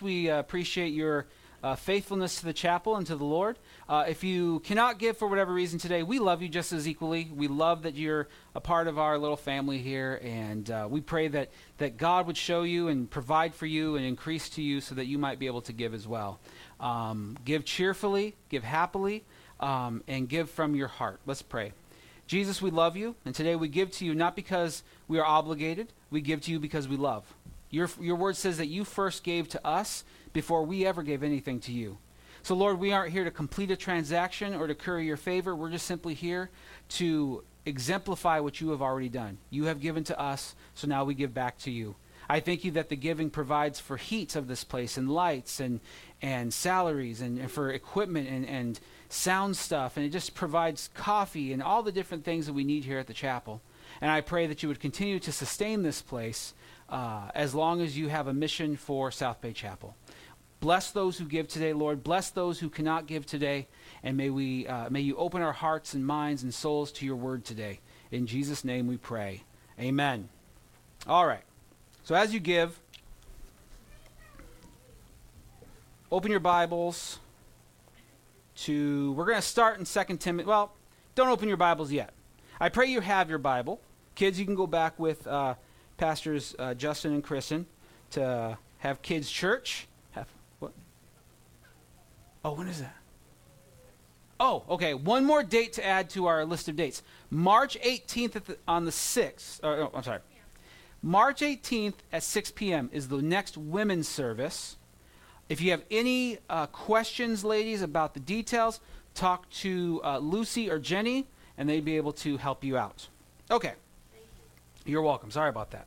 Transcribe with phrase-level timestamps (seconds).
[0.00, 1.26] We uh, appreciate your
[1.62, 3.58] uh, faithfulness to the chapel and to the Lord.
[3.88, 7.30] Uh, if you cannot give for whatever reason today, we love you just as equally.
[7.34, 11.28] We love that you're a part of our little family here, and uh, we pray
[11.28, 14.94] that, that God would show you and provide for you and increase to you so
[14.94, 16.38] that you might be able to give as well.
[16.78, 19.24] Um, give cheerfully, give happily,
[19.60, 21.20] um, and give from your heart.
[21.26, 21.72] Let's pray.
[22.26, 25.92] Jesus, we love you, and today we give to you not because we are obligated,
[26.10, 27.24] we give to you because we love.
[27.70, 31.60] Your, your word says that you first gave to us before we ever gave anything
[31.60, 31.98] to you.
[32.42, 35.56] So, Lord, we aren't here to complete a transaction or to curry your favor.
[35.56, 36.50] We're just simply here
[36.90, 39.38] to exemplify what you have already done.
[39.50, 41.96] You have given to us, so now we give back to you.
[42.28, 45.80] I thank you that the giving provides for heat of this place and lights and,
[46.20, 49.96] and salaries and, and for equipment and, and sound stuff.
[49.96, 53.06] And it just provides coffee and all the different things that we need here at
[53.06, 53.60] the chapel.
[54.00, 56.54] And I pray that you would continue to sustain this place
[56.88, 59.94] uh, as long as you have a mission for South Bay Chapel.
[60.60, 62.02] Bless those who give today, Lord.
[62.02, 63.68] Bless those who cannot give today.
[64.02, 67.16] And may, we, uh, may you open our hearts and minds and souls to your
[67.16, 67.80] word today.
[68.10, 69.42] In Jesus' name we pray.
[69.78, 70.28] Amen.
[71.06, 71.42] All right.
[72.04, 72.80] So as you give,
[76.10, 77.18] open your Bibles
[78.56, 80.48] to, we're going to start in 2 Timothy.
[80.48, 80.72] Well,
[81.14, 82.12] don't open your Bibles yet.
[82.58, 83.80] I pray you have your Bible.
[84.14, 85.54] Kids, you can go back with uh,
[85.96, 87.66] Pastors uh, Justin and Kristen
[88.10, 89.86] to have kids' church.
[90.12, 90.72] Have what?
[92.44, 92.96] Oh, when is that?
[94.38, 94.94] Oh, okay.
[94.94, 97.02] One more date to add to our list of dates.
[97.30, 99.64] March 18th the, on the 6th.
[99.64, 100.20] Or, oh, I'm sorry.
[101.02, 102.90] March 18th at 6 p.m.
[102.92, 104.76] is the next women's service.
[105.48, 108.80] If you have any uh, questions, ladies, about the details,
[109.14, 113.08] talk to uh, Lucy or Jenny, and they'd be able to help you out.
[113.50, 113.74] Okay.
[114.86, 115.00] You.
[115.00, 115.32] are welcome.
[115.32, 115.86] Sorry about that.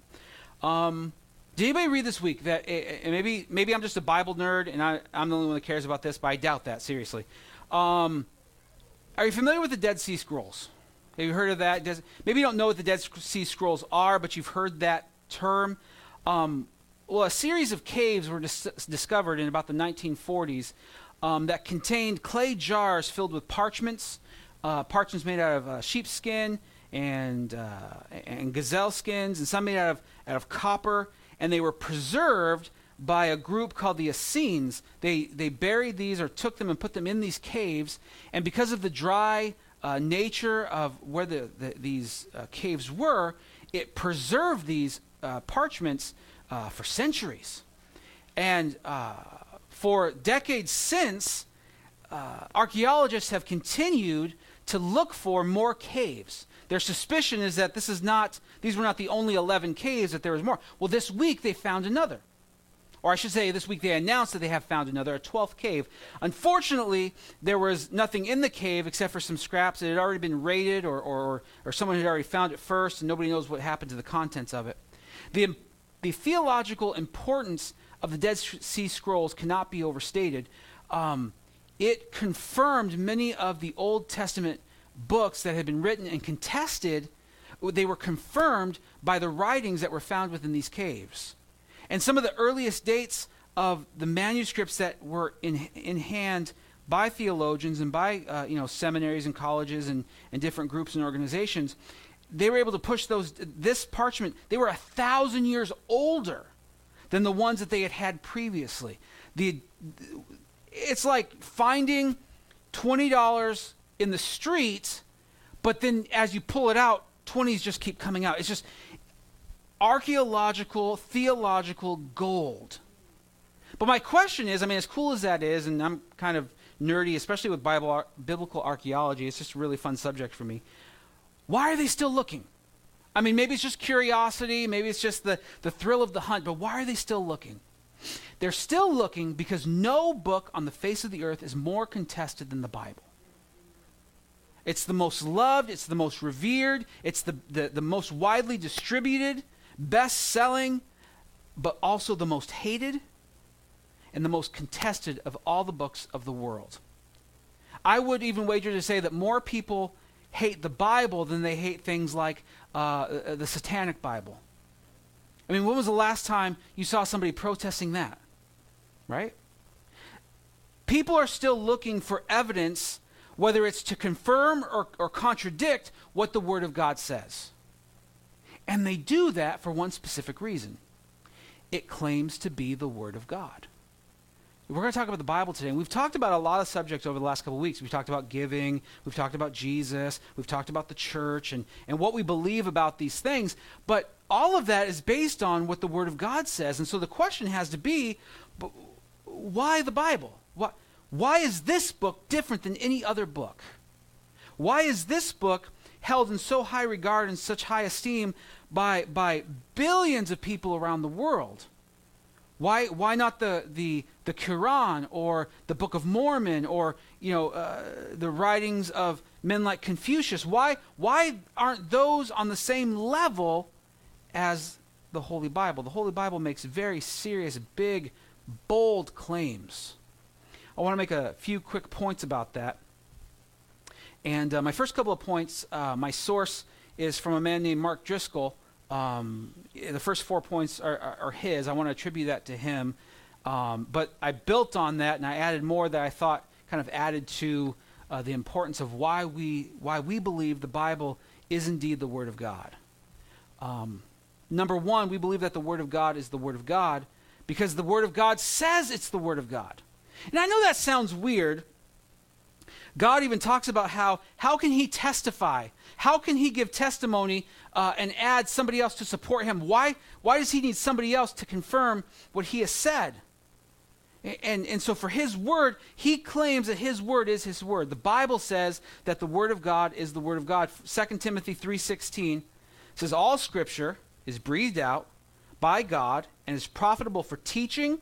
[0.61, 1.13] Um,
[1.55, 4.83] did anybody read this week that uh, maybe maybe I'm just a Bible nerd and
[4.83, 7.25] I, am the only one that cares about this, but I doubt that seriously.
[7.71, 8.25] Um,
[9.17, 10.67] are you familiar with the Dead Sea Scrolls?
[11.17, 11.85] Have you heard of that?
[11.85, 15.07] Does, maybe you don't know what the Dead Sea Scrolls are, but you've heard that
[15.29, 15.77] term.
[16.27, 16.67] Um,
[17.07, 20.73] well, a series of caves were dis- discovered in about the 1940s
[21.23, 24.19] um, that contained clay jars filled with parchments,
[24.63, 26.59] uh, parchments made out of uh, sheepskin
[26.91, 31.61] and uh, and gazelle skins, and some made out of out of copper and they
[31.61, 34.83] were preserved by a group called the Essenes.
[35.01, 37.99] They, they buried these or took them and put them in these caves,
[38.33, 43.35] and because of the dry uh, nature of where the, the these uh, caves were,
[43.71, 46.13] it preserved these uh, parchments
[46.51, 47.63] uh, for centuries.
[48.35, 49.13] And uh,
[49.69, 51.45] for decades since,
[52.53, 54.33] archaeologists have continued
[54.65, 56.45] to look for more caves.
[56.69, 60.23] Their suspicion is that this is not, these were not the only 11 caves, that
[60.23, 60.59] there was more.
[60.79, 62.21] Well, this week they found another.
[63.01, 65.57] Or I should say, this week they announced that they have found another, a 12th
[65.57, 65.87] cave.
[66.21, 70.43] Unfortunately, there was nothing in the cave except for some scraps that had already been
[70.43, 73.89] raided, or, or, or someone had already found it first, and nobody knows what happened
[73.89, 74.77] to the contents of it.
[75.33, 75.55] The,
[76.01, 80.49] the theological importance of the Dead Sea Scrolls cannot be overstated.
[80.91, 81.33] Um,
[81.79, 84.59] it confirmed many of the Old Testament
[85.07, 87.09] books that had been written and contested,
[87.61, 91.35] they were confirmed by the writings that were found within these caves.
[91.89, 93.27] And some of the earliest dates
[93.57, 96.53] of the manuscripts that were in, in hand
[96.87, 101.03] by theologians and by uh, you know seminaries and colleges and, and different groups and
[101.03, 101.75] organizations,
[102.31, 104.35] they were able to push those this parchment.
[104.49, 106.45] They were a thousand years older
[107.11, 108.97] than the ones that they had had previously.
[109.35, 109.59] The
[110.71, 112.15] it's like finding
[112.71, 115.03] twenty dollars in the streets,
[115.61, 118.39] but then as you pull it out, 20s just keep coming out.
[118.39, 118.65] It's just
[119.79, 122.79] archaeological, theological gold.
[123.77, 126.49] But my question is I mean, as cool as that is, and I'm kind of
[126.81, 130.61] nerdy, especially with Bible, biblical archaeology, it's just a really fun subject for me.
[131.47, 132.45] Why are they still looking?
[133.15, 136.45] I mean, maybe it's just curiosity, maybe it's just the, the thrill of the hunt,
[136.45, 137.59] but why are they still looking?
[138.39, 142.49] They're still looking because no book on the face of the earth is more contested
[142.49, 143.03] than the Bible.
[144.65, 149.43] It's the most loved, it's the most revered, it's the, the, the most widely distributed,
[149.77, 150.81] best selling,
[151.57, 153.01] but also the most hated
[154.13, 156.79] and the most contested of all the books of the world.
[157.85, 159.93] I would even wager to say that more people
[160.31, 162.43] hate the Bible than they hate things like
[162.75, 164.39] uh, uh the Satanic Bible.
[165.49, 168.19] I mean, when was the last time you saw somebody protesting that?
[169.07, 169.33] Right?
[170.85, 172.99] People are still looking for evidence
[173.39, 177.51] whether it's to confirm or, or contradict what the Word of God says.
[178.67, 180.77] And they do that for one specific reason
[181.71, 183.67] it claims to be the Word of God.
[184.67, 185.69] we're going to talk about the Bible today.
[185.69, 187.79] And we've talked about a lot of subjects over the last couple of weeks.
[187.81, 191.97] We've talked about giving, we've talked about Jesus, we've talked about the church and, and
[191.97, 193.55] what we believe about these things.
[193.87, 196.77] But all of that is based on what the Word of God says.
[196.77, 198.17] And so the question has to be
[199.23, 200.39] why the Bible?
[200.55, 200.71] Why,
[201.09, 203.61] why is this book different than any other book?
[204.57, 205.69] Why is this book
[206.01, 208.35] held in so high regard and such high esteem
[208.71, 209.43] by, by
[209.75, 211.65] billions of people around the world?
[212.57, 217.49] Why, why not the, the, the Quran or the Book of Mormon or you know,
[217.49, 217.83] uh,
[218.13, 220.45] the writings of men like Confucius?
[220.45, 223.69] Why, why aren't those on the same level
[224.33, 224.77] as
[225.13, 225.83] the Holy Bible?
[225.83, 228.11] The Holy Bible makes very serious, big,
[228.67, 229.95] bold claims.
[230.79, 232.77] I want to make a few quick points about that.
[234.23, 236.63] And uh, my first couple of points, uh, my source
[236.97, 238.55] is from a man named Mark Driscoll.
[238.89, 241.67] Um, the first four points are, are, are, his.
[241.67, 242.95] I want to attribute that to him.
[243.45, 246.87] Um, but I built on that and I added more that I thought kind of
[246.93, 247.75] added to
[248.09, 252.29] uh, the importance of why we, why we believe the Bible is indeed the Word
[252.29, 252.77] of God.
[253.59, 254.01] Um,
[254.49, 257.05] number one, we believe that the Word of God is the Word of God
[257.47, 259.81] because the Word of God says it's the Word of God.
[260.27, 261.63] And I know that sounds weird.
[262.97, 265.69] God even talks about how how can he testify
[265.99, 269.67] how can he give testimony uh, and add somebody else to support him?
[269.67, 273.15] Why, why does he need somebody else to confirm what he has said?
[274.23, 277.89] And, and so for his word, he claims that his word is his word.
[277.89, 280.69] The Bible says that the word of God is the word of God.
[280.85, 282.43] 2 Timothy 3.16
[282.95, 285.05] says, All scripture is breathed out
[285.59, 287.99] by God and is profitable for teaching,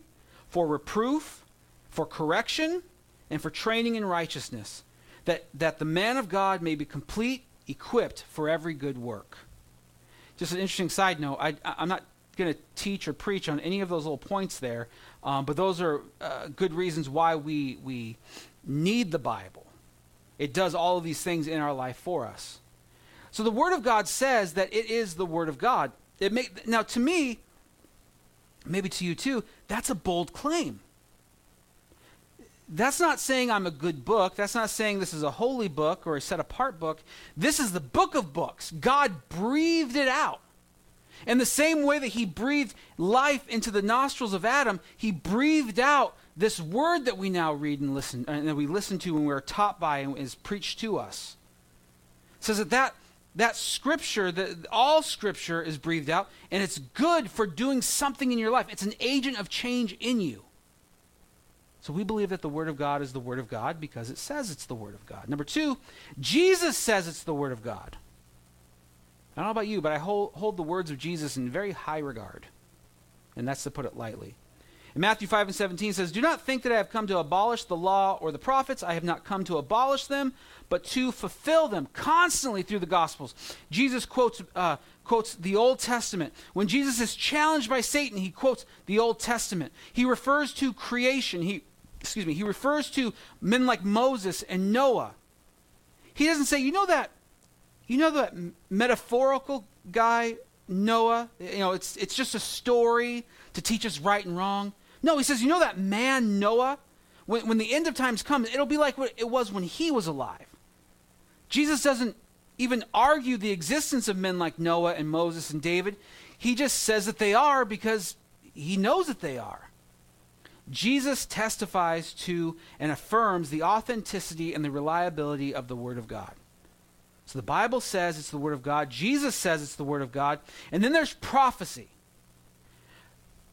[0.50, 1.44] for reproof,
[1.98, 2.84] for correction,
[3.32, 4.84] and for training in righteousness,
[5.26, 9.40] that, that the man of God may be complete, equipped for every good work.
[10.38, 12.04] Just an interesting side note I, am not
[12.36, 14.90] going to teach or preach on any of those little points there,
[15.24, 18.18] um, but those are uh, good reasons why we, we
[18.64, 19.66] need the Bible.
[20.38, 22.60] It does all of these things in our life for us.
[23.32, 25.94] So the Word of God says that it is the Word of God.
[26.20, 27.40] It make, now, to me,
[28.68, 30.82] maybe to you too, that's a bold claim
[32.70, 34.36] that's not saying I'm a good book.
[34.36, 37.02] That's not saying this is a holy book or a set apart book.
[37.36, 38.72] This is the book of books.
[38.72, 40.42] God breathed it out.
[41.26, 45.80] In the same way that he breathed life into the nostrils of Adam, he breathed
[45.80, 49.26] out this word that we now read and listen and that we listen to when
[49.26, 51.36] we're taught by and is preached to us.
[52.40, 52.96] It says that that,
[53.36, 58.38] that scripture, that all scripture is breathed out, and it's good for doing something in
[58.38, 58.68] your life.
[58.70, 60.44] It's an agent of change in you.
[61.88, 64.18] So we believe that the Word of God is the Word of God because it
[64.18, 65.30] says it's the Word of God.
[65.30, 65.78] Number two,
[66.20, 67.96] Jesus says it's the Word of God.
[69.32, 71.72] I don't know about you, but I hold, hold the words of Jesus in very
[71.72, 72.48] high regard.
[73.38, 74.36] And that's to put it lightly.
[74.96, 77.64] In Matthew 5 and 17 says, Do not think that I have come to abolish
[77.64, 78.84] the law or the prophets.
[78.84, 80.34] I have not come to abolish them,
[80.68, 83.34] but to fulfill them constantly through the Gospels.
[83.72, 84.76] Jesus quotes, uh,
[85.06, 86.34] quotes the Old Testament.
[86.52, 89.72] When Jesus is challenged by Satan, he quotes the Old Testament.
[89.94, 91.44] He refers to creation.
[91.44, 91.64] He
[92.02, 95.14] excuse me, he refers to men like Moses and Noah.
[96.14, 97.12] He doesn't say, you know that,
[97.88, 98.34] you know that
[98.70, 100.36] metaphorical guy,
[100.68, 101.30] Noah?
[101.40, 104.74] You know, it's, it's just a story to teach us right and wrong.
[105.04, 106.80] No, he says, you know that man, Noah?
[107.26, 109.92] When, when the end of times comes, it'll be like what it was when he
[109.92, 110.48] was alive.
[111.50, 112.16] Jesus doesn't
[112.58, 115.96] even argue the existence of men like Noah and Moses and David.
[116.38, 118.16] He just says that they are because
[118.54, 119.67] he knows that they are.
[120.70, 126.34] Jesus testifies to and affirms the authenticity and the reliability of the Word of God.
[127.26, 130.12] So the Bible says it's the Word of God, Jesus says it's the Word of
[130.12, 130.40] God,
[130.72, 131.88] and then there's prophecy.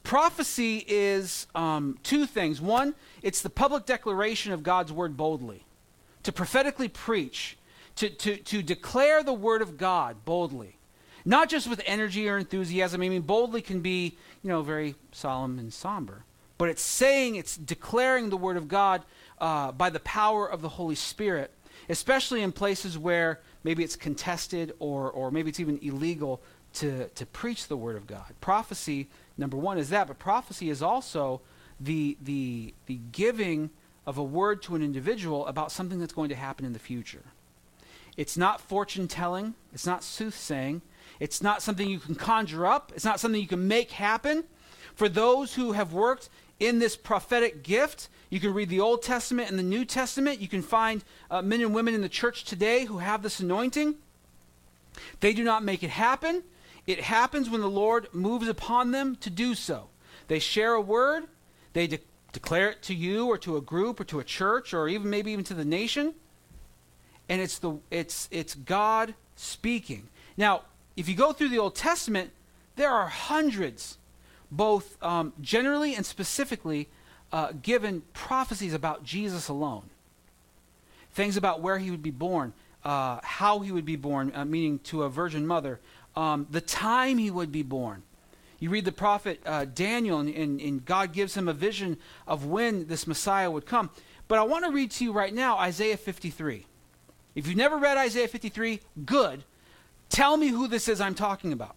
[0.03, 2.61] Prophecy is um, two things.
[2.61, 5.65] One, it's the public declaration of God's Word boldly,
[6.25, 7.57] to prophetically preach,
[7.97, 10.77] to, to, to declare the Word of God boldly.
[11.25, 13.01] Not just with energy or enthusiasm.
[13.01, 16.25] I mean, boldly can be, you know, very solemn and somber
[16.59, 19.03] but it's saying, it's declaring the Word of God
[19.39, 21.51] uh, by the power of the Holy Spirit,
[21.89, 26.41] especially in places where maybe it's contested or, or maybe it's even illegal
[26.75, 28.35] to, to preach the Word of God.
[28.41, 31.41] Prophecy, number one, is that, but prophecy is also
[31.81, 33.71] the, the, the giving
[34.07, 37.25] of a word to an individual about something that's going to happen in the future.
[38.17, 40.83] It's not fortune telling, it's not soothsaying,
[41.19, 44.45] it's not something you can conjure up, it's not something you can make happen.
[44.95, 46.29] For those who have worked
[46.61, 48.09] in this prophetic gift.
[48.31, 50.41] You can read the Old Testament and the New Testament.
[50.41, 53.97] You can find uh, men and women in the church today who have this anointing.
[55.21, 56.43] They do not make it happen.
[56.87, 59.89] It happens when the Lord moves upon them to do so.
[60.29, 61.25] They share a word,
[61.73, 62.01] they de-
[62.33, 65.33] declare it to you or to a group or to a church or even maybe
[65.33, 66.15] even to the nation.
[67.29, 70.09] And it's the it's it's God speaking.
[70.37, 70.63] Now,
[70.97, 72.31] if you go through the Old Testament,
[72.77, 73.99] there are hundreds,
[74.57, 76.89] both um, generally and specifically,
[77.33, 79.91] uh, given prophecies about Jesus alone.
[81.13, 82.53] Things about where he would be born,
[82.85, 85.81] uh, how he would be born, uh, meaning to a virgin mother,
[86.17, 88.03] um, the time he would be born.
[88.61, 92.47] You read the prophet uh, Daniel, and, and, and God gives him a vision of
[92.47, 93.91] when this Messiah would come.
[94.29, 96.67] But I want to read to you right now Isaiah 53.
[97.35, 99.45] If you've never read Isaiah 53, good.
[100.09, 101.77] Tell me who this is I'm talking about.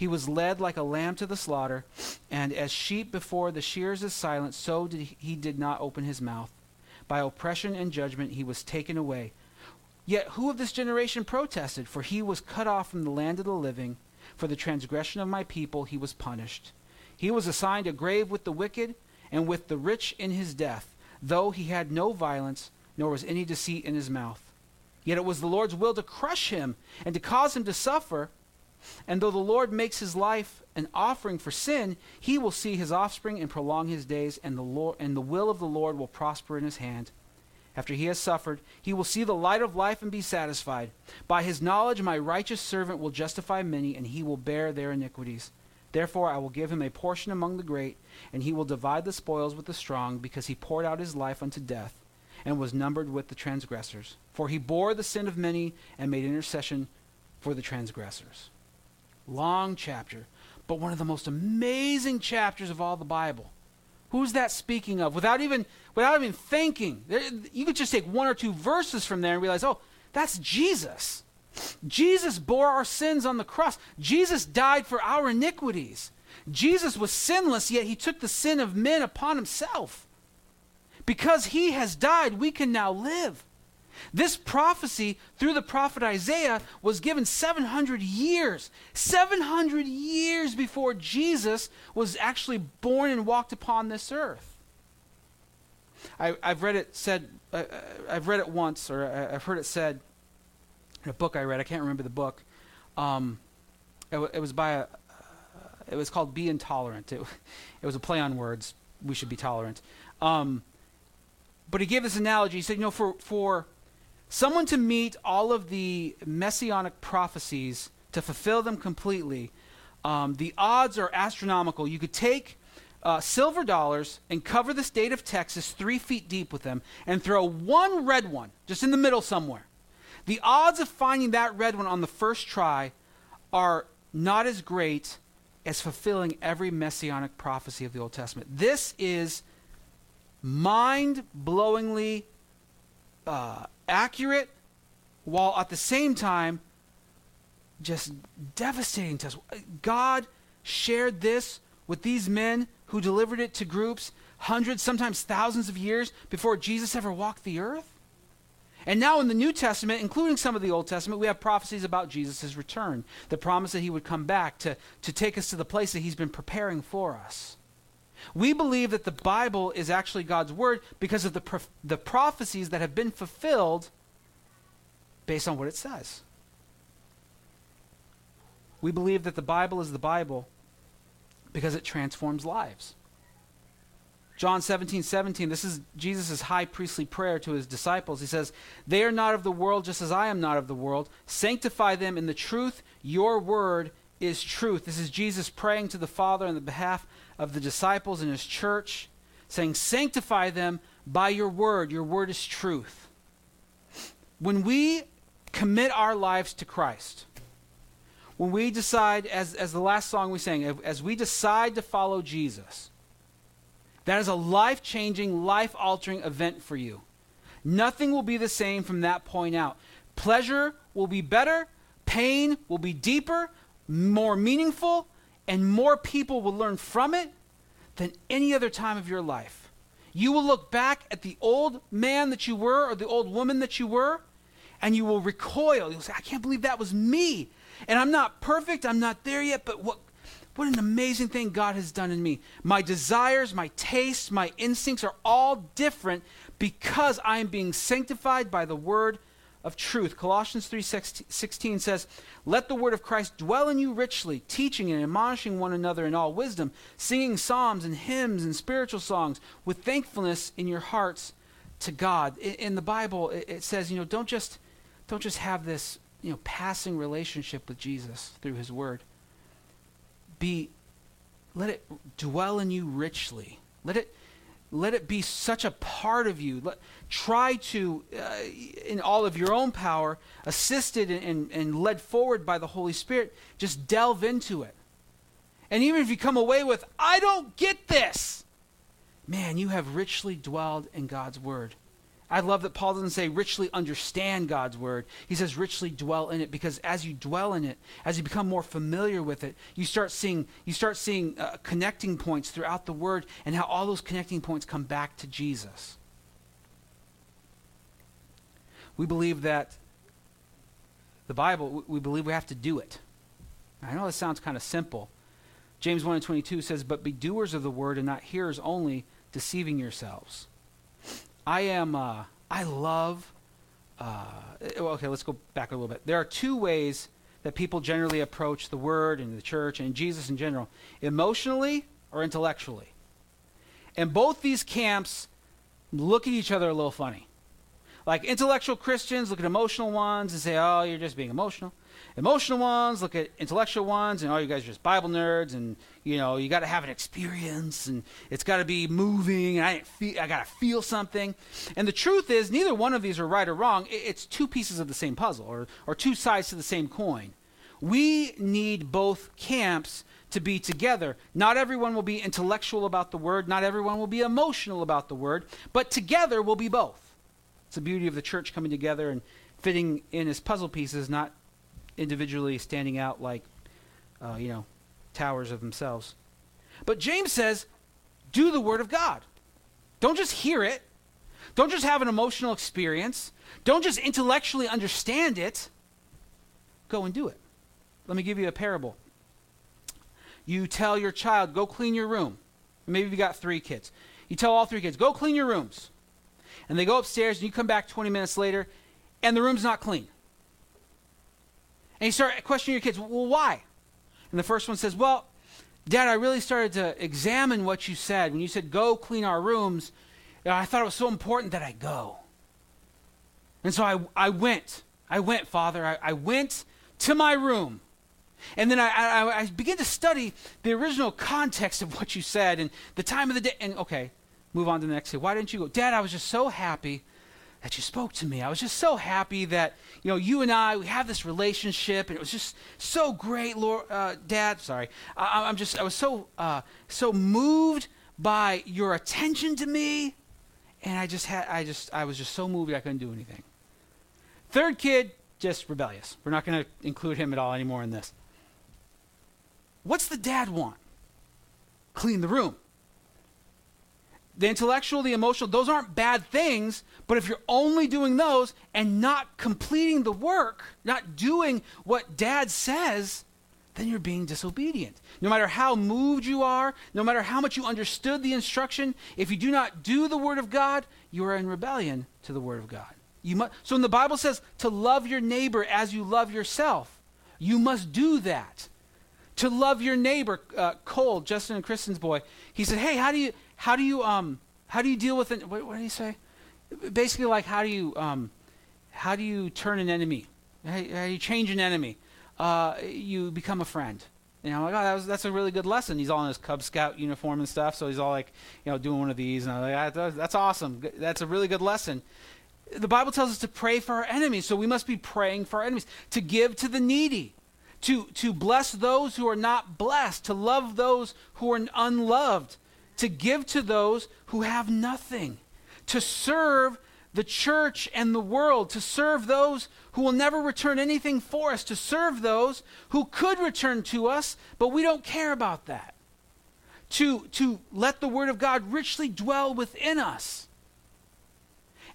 [0.00, 1.84] He was led like a lamb to the slaughter,
[2.30, 6.04] and as sheep before the shears is silent, so did he, he did not open
[6.04, 6.50] his mouth.
[7.06, 9.34] By oppression and judgment he was taken away.
[10.06, 11.86] Yet who of this generation protested?
[11.86, 13.98] For he was cut off from the land of the living.
[14.38, 16.72] For the transgression of my people he was punished.
[17.14, 18.94] He was assigned a grave with the wicked
[19.30, 23.44] and with the rich in his death, though he had no violence, nor was any
[23.44, 24.50] deceit in his mouth.
[25.04, 28.30] Yet it was the Lord's will to crush him and to cause him to suffer.
[29.06, 32.92] And though the Lord makes his life an offering for sin, he will see his
[32.92, 36.08] offspring and prolong his days, and the, Lord, and the will of the Lord will
[36.08, 37.10] prosper in his hand.
[37.76, 40.90] After he has suffered, he will see the light of life and be satisfied.
[41.28, 45.52] By his knowledge, my righteous servant will justify many, and he will bear their iniquities.
[45.92, 47.96] Therefore, I will give him a portion among the great,
[48.32, 51.42] and he will divide the spoils with the strong, because he poured out his life
[51.42, 51.94] unto death,
[52.44, 54.16] and was numbered with the transgressors.
[54.32, 56.88] For he bore the sin of many, and made intercession
[57.40, 58.50] for the transgressors.
[59.30, 60.26] Long chapter,
[60.66, 63.52] but one of the most amazing chapters of all the Bible.
[64.10, 65.14] Who's that speaking of?
[65.14, 67.04] Without even, without even thinking.
[67.52, 69.78] You could just take one or two verses from there and realize, oh,
[70.12, 71.22] that's Jesus.
[71.86, 73.78] Jesus bore our sins on the cross.
[74.00, 76.10] Jesus died for our iniquities.
[76.50, 80.08] Jesus was sinless, yet he took the sin of men upon himself.
[81.06, 83.44] Because he has died, we can now live.
[84.12, 92.16] This prophecy through the prophet Isaiah was given 700 years, 700 years before Jesus was
[92.20, 94.56] actually born and walked upon this earth.
[96.18, 97.64] I, have read it said, uh,
[98.08, 100.00] I've read it once, or I, I've heard it said
[101.04, 101.60] in a book I read.
[101.60, 102.42] I can't remember the book.
[102.96, 103.38] Um,
[104.10, 104.80] it, it, was by a.
[104.80, 104.86] Uh,
[105.90, 107.20] it was called "Be Intolerant." It,
[107.82, 108.74] it, was a play on words.
[109.04, 109.80] We should be tolerant.
[110.20, 110.62] Um,
[111.70, 112.58] but he gave this analogy.
[112.58, 113.66] He said, you know, for for
[114.30, 119.50] someone to meet all of the messianic prophecies to fulfill them completely,
[120.02, 121.86] um, the odds are astronomical.
[121.86, 122.56] You could take
[123.02, 127.22] uh, silver dollars and cover the state of Texas three feet deep with them, and
[127.22, 129.66] throw one red one just in the middle somewhere
[130.26, 132.92] the odds of finding that red one on the first try
[133.52, 135.18] are not as great
[135.66, 138.48] as fulfilling every messianic prophecy of the Old Testament.
[138.50, 139.42] This is
[140.42, 142.24] mind blowingly
[143.26, 144.48] uh, accurate,
[145.24, 146.60] while at the same time
[147.82, 148.12] just
[148.54, 149.36] devastating to us.
[149.82, 150.26] God
[150.62, 156.12] shared this with these men who delivered it to groups hundreds, sometimes thousands of years
[156.30, 157.92] before Jesus ever walked the earth.
[158.86, 161.84] And now in the New Testament, including some of the Old Testament, we have prophecies
[161.84, 165.56] about Jesus' return, the promise that he would come back to, to take us to
[165.56, 167.56] the place that he's been preparing for us.
[168.34, 172.70] We believe that the Bible is actually God's word because of the, pro- the prophecies
[172.70, 173.90] that have been fulfilled
[175.26, 176.22] based on what it says.
[178.80, 180.48] We believe that the Bible is the Bible
[181.52, 182.94] because it transforms lives.
[184.36, 188.20] John 17, 17, this is Jesus' high priestly prayer to his disciples.
[188.20, 188.54] He says,
[188.86, 191.10] They are not of the world, just as I am not of the world.
[191.26, 192.82] Sanctify them in the truth.
[193.02, 194.86] Your word is truth.
[194.86, 197.06] This is Jesus praying to the Father on the behalf
[197.40, 199.08] of the disciples in his church,
[199.48, 201.90] saying, Sanctify them by your word.
[201.90, 203.08] Your word is truth.
[204.38, 205.04] When we
[205.50, 207.24] commit our lives to Christ,
[208.36, 212.20] when we decide, as, as the last song we sang, as we decide to follow
[212.20, 212.90] Jesus,
[214.04, 217.00] that is a life changing, life altering event for you.
[217.64, 219.78] Nothing will be the same from that point out.
[220.14, 221.68] Pleasure will be better,
[222.04, 223.50] pain will be deeper,
[223.88, 225.06] more meaningful,
[225.46, 227.30] and more people will learn from it
[227.96, 229.70] than any other time of your life.
[230.12, 233.60] You will look back at the old man that you were or the old woman
[233.60, 234.20] that you were,
[234.82, 235.90] and you will recoil.
[235.90, 237.50] You'll say, I can't believe that was me.
[237.86, 239.98] And I'm not perfect, I'm not there yet, but what,
[240.56, 242.40] what an amazing thing God has done in me.
[242.62, 246.24] My desires, my tastes, my instincts are all different
[246.58, 249.18] because I am being sanctified by the word
[249.62, 250.16] of truth.
[250.16, 252.06] Colossians 3:16 says,
[252.46, 256.14] "Let the word of Christ dwell in you richly, teaching and admonishing one another in
[256.14, 261.32] all wisdom, singing psalms and hymns and spiritual songs with thankfulness in your hearts
[261.80, 264.58] to God." In, the Bible, it says, you know, don't just
[265.08, 269.02] don't just have this, you know, passing relationship with Jesus through his word.
[270.38, 270.70] Be
[271.54, 271.84] let it
[272.16, 273.58] dwell in you richly.
[273.84, 274.14] Let it
[274.70, 276.60] let it be such a part of you.
[276.62, 278.36] Let, try to, uh,
[278.86, 283.34] in all of your own power, assisted and, and led forward by the Holy Spirit,
[283.58, 284.74] just delve into it.
[285.70, 288.44] And even if you come away with, I don't get this,
[289.26, 291.74] man, you have richly dwelled in God's Word.
[292.30, 295.06] I love that Paul doesn't say richly understand God's word.
[295.26, 298.48] He says richly dwell in it because as you dwell in it, as you become
[298.48, 302.92] more familiar with it, you start seeing you start seeing uh, connecting points throughout the
[302.92, 305.96] word and how all those connecting points come back to Jesus.
[308.96, 309.76] We believe that
[311.26, 312.98] the Bible, we believe we have to do it.
[313.82, 315.08] I know this sounds kind of simple.
[315.80, 319.04] James 1 and 22 says, But be doers of the word and not hearers only,
[319.32, 320.48] deceiving yourselves.
[321.46, 323.32] I am, uh, I love,
[323.98, 324.26] uh,
[324.76, 326.02] okay, let's go back a little bit.
[326.04, 327.08] There are two ways
[327.42, 330.68] that people generally approach the Word and the church and Jesus in general
[331.00, 332.92] emotionally or intellectually.
[333.96, 335.28] And both these camps
[335.92, 337.26] look at each other a little funny.
[338.06, 341.72] Like intellectual Christians look at emotional ones and say, oh, you're just being emotional
[342.20, 345.74] emotional ones, look at intellectual ones, and all you guys are just Bible nerds, and
[346.04, 349.66] you know you got to have an experience, and it's got to be moving, and
[349.66, 349.82] I
[350.20, 351.34] I got to feel something.
[351.76, 353.86] And the truth is, neither one of these are right or wrong.
[353.90, 357.32] It's two pieces of the same puzzle, or or two sides to the same coin.
[357.80, 361.16] We need both camps to be together.
[361.34, 365.14] Not everyone will be intellectual about the word, not everyone will be emotional about the
[365.14, 367.14] word, but together we'll be both.
[367.66, 369.22] It's the beauty of the church coming together and
[369.58, 371.32] fitting in as puzzle pieces, not
[371.96, 373.42] individually standing out like,
[374.22, 374.64] uh, you know,
[375.14, 376.14] towers of themselves.
[376.86, 377.66] But James says,
[378.32, 379.22] do the Word of God.
[380.00, 380.82] Don't just hear it.
[381.54, 383.32] Don't just have an emotional experience.
[383.64, 385.68] Don't just intellectually understand it.
[386.88, 387.36] Go and do it.
[388.06, 388.96] Let me give you a parable.
[390.46, 392.38] You tell your child, go clean your room.
[392.86, 393.92] Maybe you got three kids.
[394.28, 395.90] You tell all three kids, go clean your rooms.
[396.68, 398.66] And they go upstairs, and you come back 20 minutes later,
[399.22, 400.08] and the room's not clean.
[402.00, 403.62] And you start questioning your kids, well, why?
[404.30, 405.26] And the first one says, well,
[405.88, 408.32] Dad, I really started to examine what you said.
[408.32, 409.92] When you said, go clean our rooms,
[410.44, 412.16] know, I thought it was so important that I go.
[413.62, 414.82] And so I, I went.
[415.08, 415.84] I went, Father.
[415.84, 416.64] I, I went
[417.00, 417.80] to my room.
[418.56, 420.32] And then I, I, I began to study
[420.62, 423.54] the original context of what you said and the time of the day.
[423.60, 424.12] And okay,
[424.54, 425.18] move on to the next day.
[425.18, 425.68] Why didn't you go?
[425.68, 427.02] Dad, I was just so happy
[427.62, 428.40] that you spoke to me.
[428.40, 432.08] I was just so happy that you know you and I we have this relationship,
[432.08, 434.60] and it was just so great, Lord, uh, Dad.
[434.60, 440.16] Sorry, I, am just I was so uh, so moved by your attention to me,
[440.82, 443.42] and I just had I just I was just so moved I couldn't do anything.
[444.50, 446.16] Third kid, just rebellious.
[446.24, 448.12] We're not going to include him at all anymore in this.
[449.84, 450.76] What's the dad want?
[451.94, 452.56] Clean the room
[454.40, 458.98] the intellectual, the emotional, those aren't bad things, but if you're only doing those and
[458.98, 463.26] not completing the work, not doing what dad says,
[463.74, 464.96] then you're being disobedient.
[465.20, 469.30] No matter how moved you are, no matter how much you understood the instruction, if
[469.30, 472.60] you do not do the word of God, you are in rebellion to the word
[472.60, 472.94] of God.
[473.22, 476.98] You must, so when the Bible says to love your neighbor as you love yourself,
[477.38, 478.68] you must do that.
[479.36, 482.20] To love your neighbor, uh, Cole, Justin and Kristen's boy,
[482.52, 485.32] he said, "Hey, how do you how do you um how do you deal with
[485.32, 485.46] it?
[485.46, 486.16] What, what did he say?
[486.92, 488.30] Basically, like how do you um
[488.90, 490.24] how do you turn an enemy?
[490.64, 491.98] How, how you change an enemy?
[492.38, 494.02] Uh, you become a friend.
[494.42, 495.98] You know, like, oh, that was, that's a really good lesson.
[495.98, 498.32] He's all in his Cub Scout uniform and stuff, so he's all like,
[498.64, 500.82] you know, doing one of these, and I'm like, that's awesome.
[500.96, 502.00] That's a really good lesson.
[502.74, 505.60] The Bible tells us to pray for our enemies, so we must be praying for
[505.60, 507.34] our enemies, to give to the needy,
[507.82, 512.56] to, to bless those who are not blessed, to love those who are unloved,
[513.00, 515.38] to give to those who have nothing,
[515.86, 516.76] to serve
[517.14, 521.64] the church and the world, to serve those who will never return anything for us,
[521.64, 525.94] to serve those who could return to us, but we don't care about that.
[526.90, 530.46] To, to let the Word of God richly dwell within us.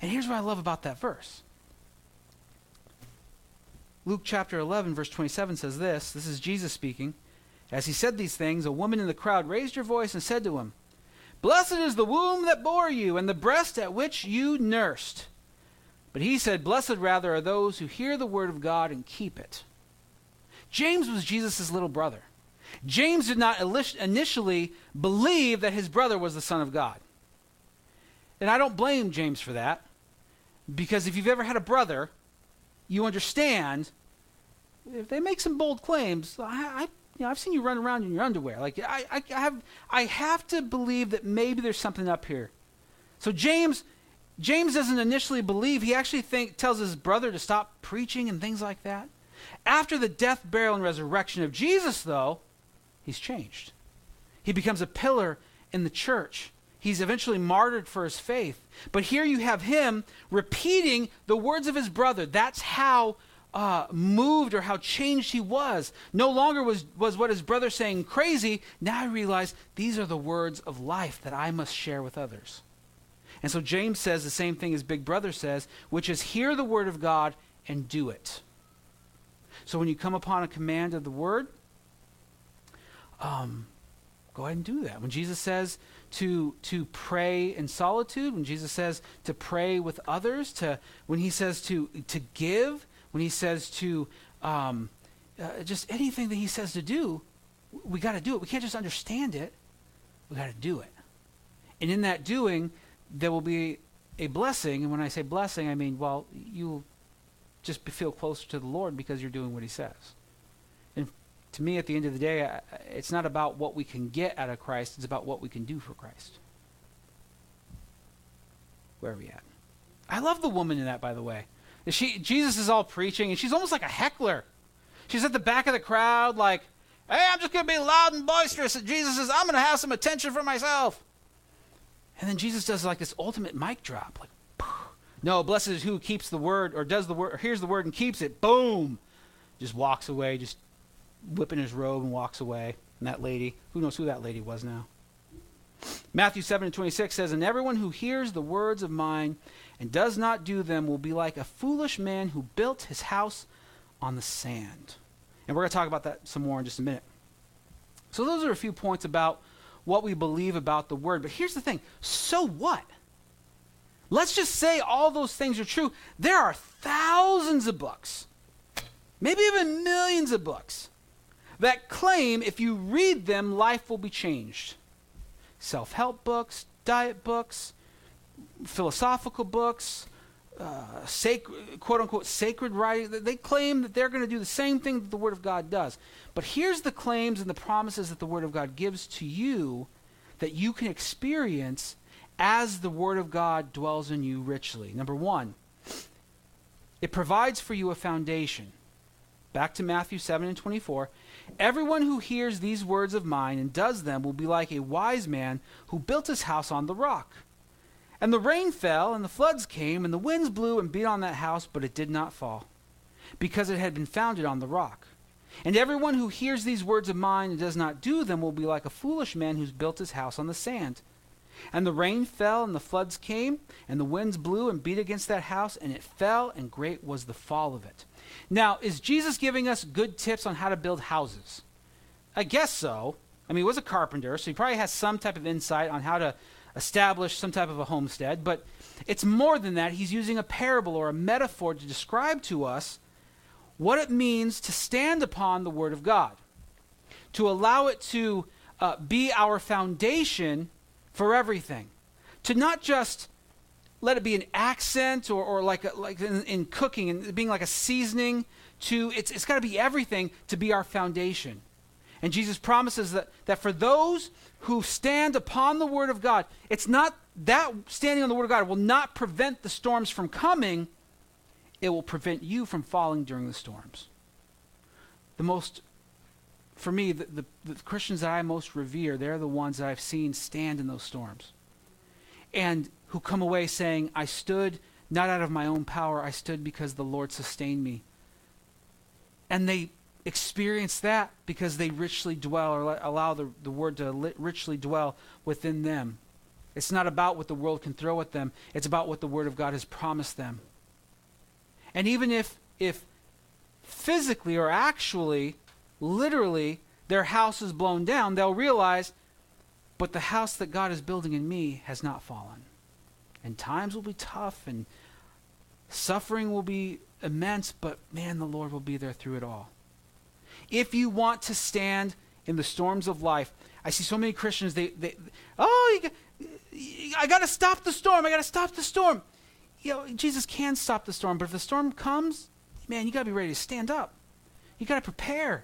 [0.02, 1.44] And here's what I love about that verse.
[4.06, 7.14] Luke chapter 11, verse 27 says this this is Jesus speaking.
[7.72, 10.44] As he said these things, a woman in the crowd raised her voice and said
[10.46, 10.74] to him,
[11.46, 15.28] Blessed is the womb that bore you, and the breast at which you nursed.
[16.12, 19.38] But he said, Blessed rather are those who hear the word of God and keep
[19.38, 19.64] it.
[20.72, 22.24] James was Jesus' little brother.
[22.84, 27.00] James did not initially believe that his brother was the Son of God.
[28.42, 29.86] And I don't blame James for that,
[30.74, 32.10] because if you've ever had a brother,
[32.88, 33.92] you understand
[34.92, 38.04] if they make some bold claims, I, I you know, I've seen you run around
[38.04, 38.60] in your underwear.
[38.60, 42.52] Like I, I, I have, I have to believe that maybe there's something up here.
[43.20, 43.84] So James,
[44.40, 45.82] James doesn't initially believe.
[45.82, 49.08] He actually think, tells his brother to stop preaching and things like that.
[49.66, 52.40] After the death, burial, and resurrection of Jesus, though,
[53.02, 53.72] he's changed.
[54.44, 55.38] He becomes a pillar
[55.72, 56.52] in the church.
[56.80, 58.62] He's eventually martyred for his faith.
[58.92, 62.26] But here you have him repeating the words of his brother.
[62.26, 63.16] That's how
[63.56, 65.94] uh, moved or how changed he was.
[66.12, 68.62] No longer was, was what his brother saying crazy.
[68.82, 72.62] Now I realize these are the words of life that I must share with others.
[73.42, 76.64] And so James says the same thing as Big Brother says, which is hear the
[76.66, 77.34] word of God
[77.68, 78.42] and do it.
[79.64, 81.48] So when you come upon a command of the word,
[83.22, 83.68] um,
[84.34, 85.02] go ahead and do that.
[85.02, 85.80] When Jesus says
[86.12, 91.30] to to pray in solitude, when Jesus says to pray with others, to when he
[91.30, 94.10] says to to give, when he says to
[94.42, 94.90] um,
[95.42, 97.22] uh, just anything that he says to do,
[97.86, 98.42] we got to do it.
[98.42, 99.54] We can't just understand it.
[100.30, 100.92] We got to do it.
[101.80, 102.72] And in that doing,
[103.10, 103.80] there will be
[104.20, 104.82] a blessing.
[104.84, 106.84] And when I say blessing, I mean, well, you'll
[107.64, 109.96] just feel closer to the Lord because you're doing what he says.
[110.98, 111.08] And
[111.54, 114.38] to me, at the end of the day, it's not about what we can get
[114.38, 116.40] out of Christ, it's about what we can do for Christ.
[119.00, 119.44] Where are we at?
[120.10, 121.46] I love the woman in that, by the way.
[121.88, 124.44] She, Jesus is all preaching, and she's almost like a heckler.
[125.08, 126.62] She's at the back of the crowd, like,
[127.10, 128.76] hey, I'm just going to be loud and boisterous.
[128.76, 131.04] And Jesus says, I'm going to have some attention for myself.
[132.20, 134.30] And then Jesus does like this ultimate mic drop, like,
[135.26, 137.86] no, blessed is who keeps the word or does the word or hears the word
[137.86, 138.42] and keeps it.
[138.42, 139.00] Boom.
[139.60, 140.58] Just walks away, just
[141.28, 142.76] whipping his robe and walks away.
[143.00, 144.86] And that lady, who knows who that lady was now?
[146.14, 149.38] Matthew 7 and 26 says, And everyone who hears the words of mine
[149.80, 153.46] and does not do them will be like a foolish man who built his house
[154.02, 154.96] on the sand.
[155.48, 157.04] And we're going to talk about that some more in just a minute.
[158.12, 159.42] So, those are a few points about
[159.84, 161.22] what we believe about the word.
[161.22, 162.84] But here's the thing so what?
[164.10, 165.92] Let's just say all those things are true.
[166.20, 168.28] There are thousands of books,
[169.20, 170.90] maybe even millions of books,
[171.60, 174.76] that claim if you read them, life will be changed.
[175.60, 177.74] Self help books, diet books,
[178.66, 180.08] philosophical books,
[180.60, 183.24] uh, sacred, quote unquote sacred writing.
[183.24, 185.70] They claim that they're going to do the same thing that the Word of God
[185.70, 185.98] does.
[186.34, 189.88] But here's the claims and the promises that the Word of God gives to you
[190.40, 191.96] that you can experience
[192.38, 194.92] as the Word of God dwells in you richly.
[194.94, 195.56] Number one,
[197.02, 198.72] it provides for you a foundation.
[199.54, 201.10] Back to Matthew 7 and 24.
[201.60, 205.28] Everyone who hears these words of mine and does them will be like a wise
[205.28, 207.32] man who built his house on the rock.
[208.22, 211.20] And the rain fell, and the floods came, and the winds blew and beat on
[211.20, 212.66] that house, but it did not fall,
[213.40, 215.08] because it had been founded on the rock.
[215.64, 218.66] And everyone who hears these words of mine and does not do them will be
[218.66, 221.02] like a foolish man who's built his house on the sand.
[221.72, 225.28] And the rain fell, and the floods came, and the winds blew and beat against
[225.30, 228.06] that house, and it fell, and great was the fall of it.
[228.50, 231.62] Now, is Jesus giving us good tips on how to build houses?
[232.36, 233.16] I guess so.
[233.50, 236.02] I mean, he was a carpenter, so he probably has some type of insight on
[236.02, 236.36] how to
[236.76, 238.66] establish some type of a homestead, but
[239.08, 239.94] it's more than that.
[239.94, 243.00] He's using a parable or a metaphor to describe to us
[243.78, 246.32] what it means to stand upon the Word of God,
[247.34, 248.46] to allow it to
[248.80, 250.70] uh, be our foundation
[251.14, 251.88] for everything,
[252.44, 253.30] to not just
[254.02, 257.50] let it be an accent or, or like, a, like in, in cooking and being
[257.50, 258.46] like a seasoning
[258.82, 261.62] to it's, it's got to be everything to be our foundation
[262.22, 266.46] and jesus promises that, that for those who stand upon the word of God.
[266.70, 270.30] It's not that standing on the Word of God will not prevent the storms from
[270.30, 270.88] coming,
[271.82, 274.08] it will prevent you from falling during the storms.
[275.38, 275.82] The most,
[276.76, 280.00] for me, the, the, the Christians that I most revere, they're the ones that I've
[280.00, 281.52] seen stand in those storms.
[282.54, 286.64] And who come away saying, I stood not out of my own power, I stood
[286.64, 288.02] because the Lord sustained me.
[289.50, 289.90] And they
[290.26, 295.16] experience that because they richly dwell or allow the, the word to li- richly dwell
[295.46, 296.18] within them.
[296.76, 299.48] It's not about what the world can throw at them, it's about what the Word
[299.48, 300.60] of God has promised them.
[301.94, 303.06] And even if, if
[303.82, 305.56] physically or actually,
[306.02, 309.14] literally, their house is blown down, they'll realize,
[309.98, 312.64] but the house that God is building in me has not fallen.
[313.44, 314.86] And times will be tough and
[315.88, 319.70] suffering will be immense, but man, the Lord will be there through it all.
[320.70, 323.52] If you want to stand in the storms of life,
[323.84, 325.16] I see so many Christians, they, they
[325.60, 326.10] oh, you,
[327.18, 328.26] I got to stop the storm.
[328.26, 329.22] I got to stop the storm.
[329.82, 332.50] You know, Jesus can stop the storm, but if the storm comes,
[332.88, 334.14] man, you got to be ready to stand up.
[334.80, 335.64] You got to prepare.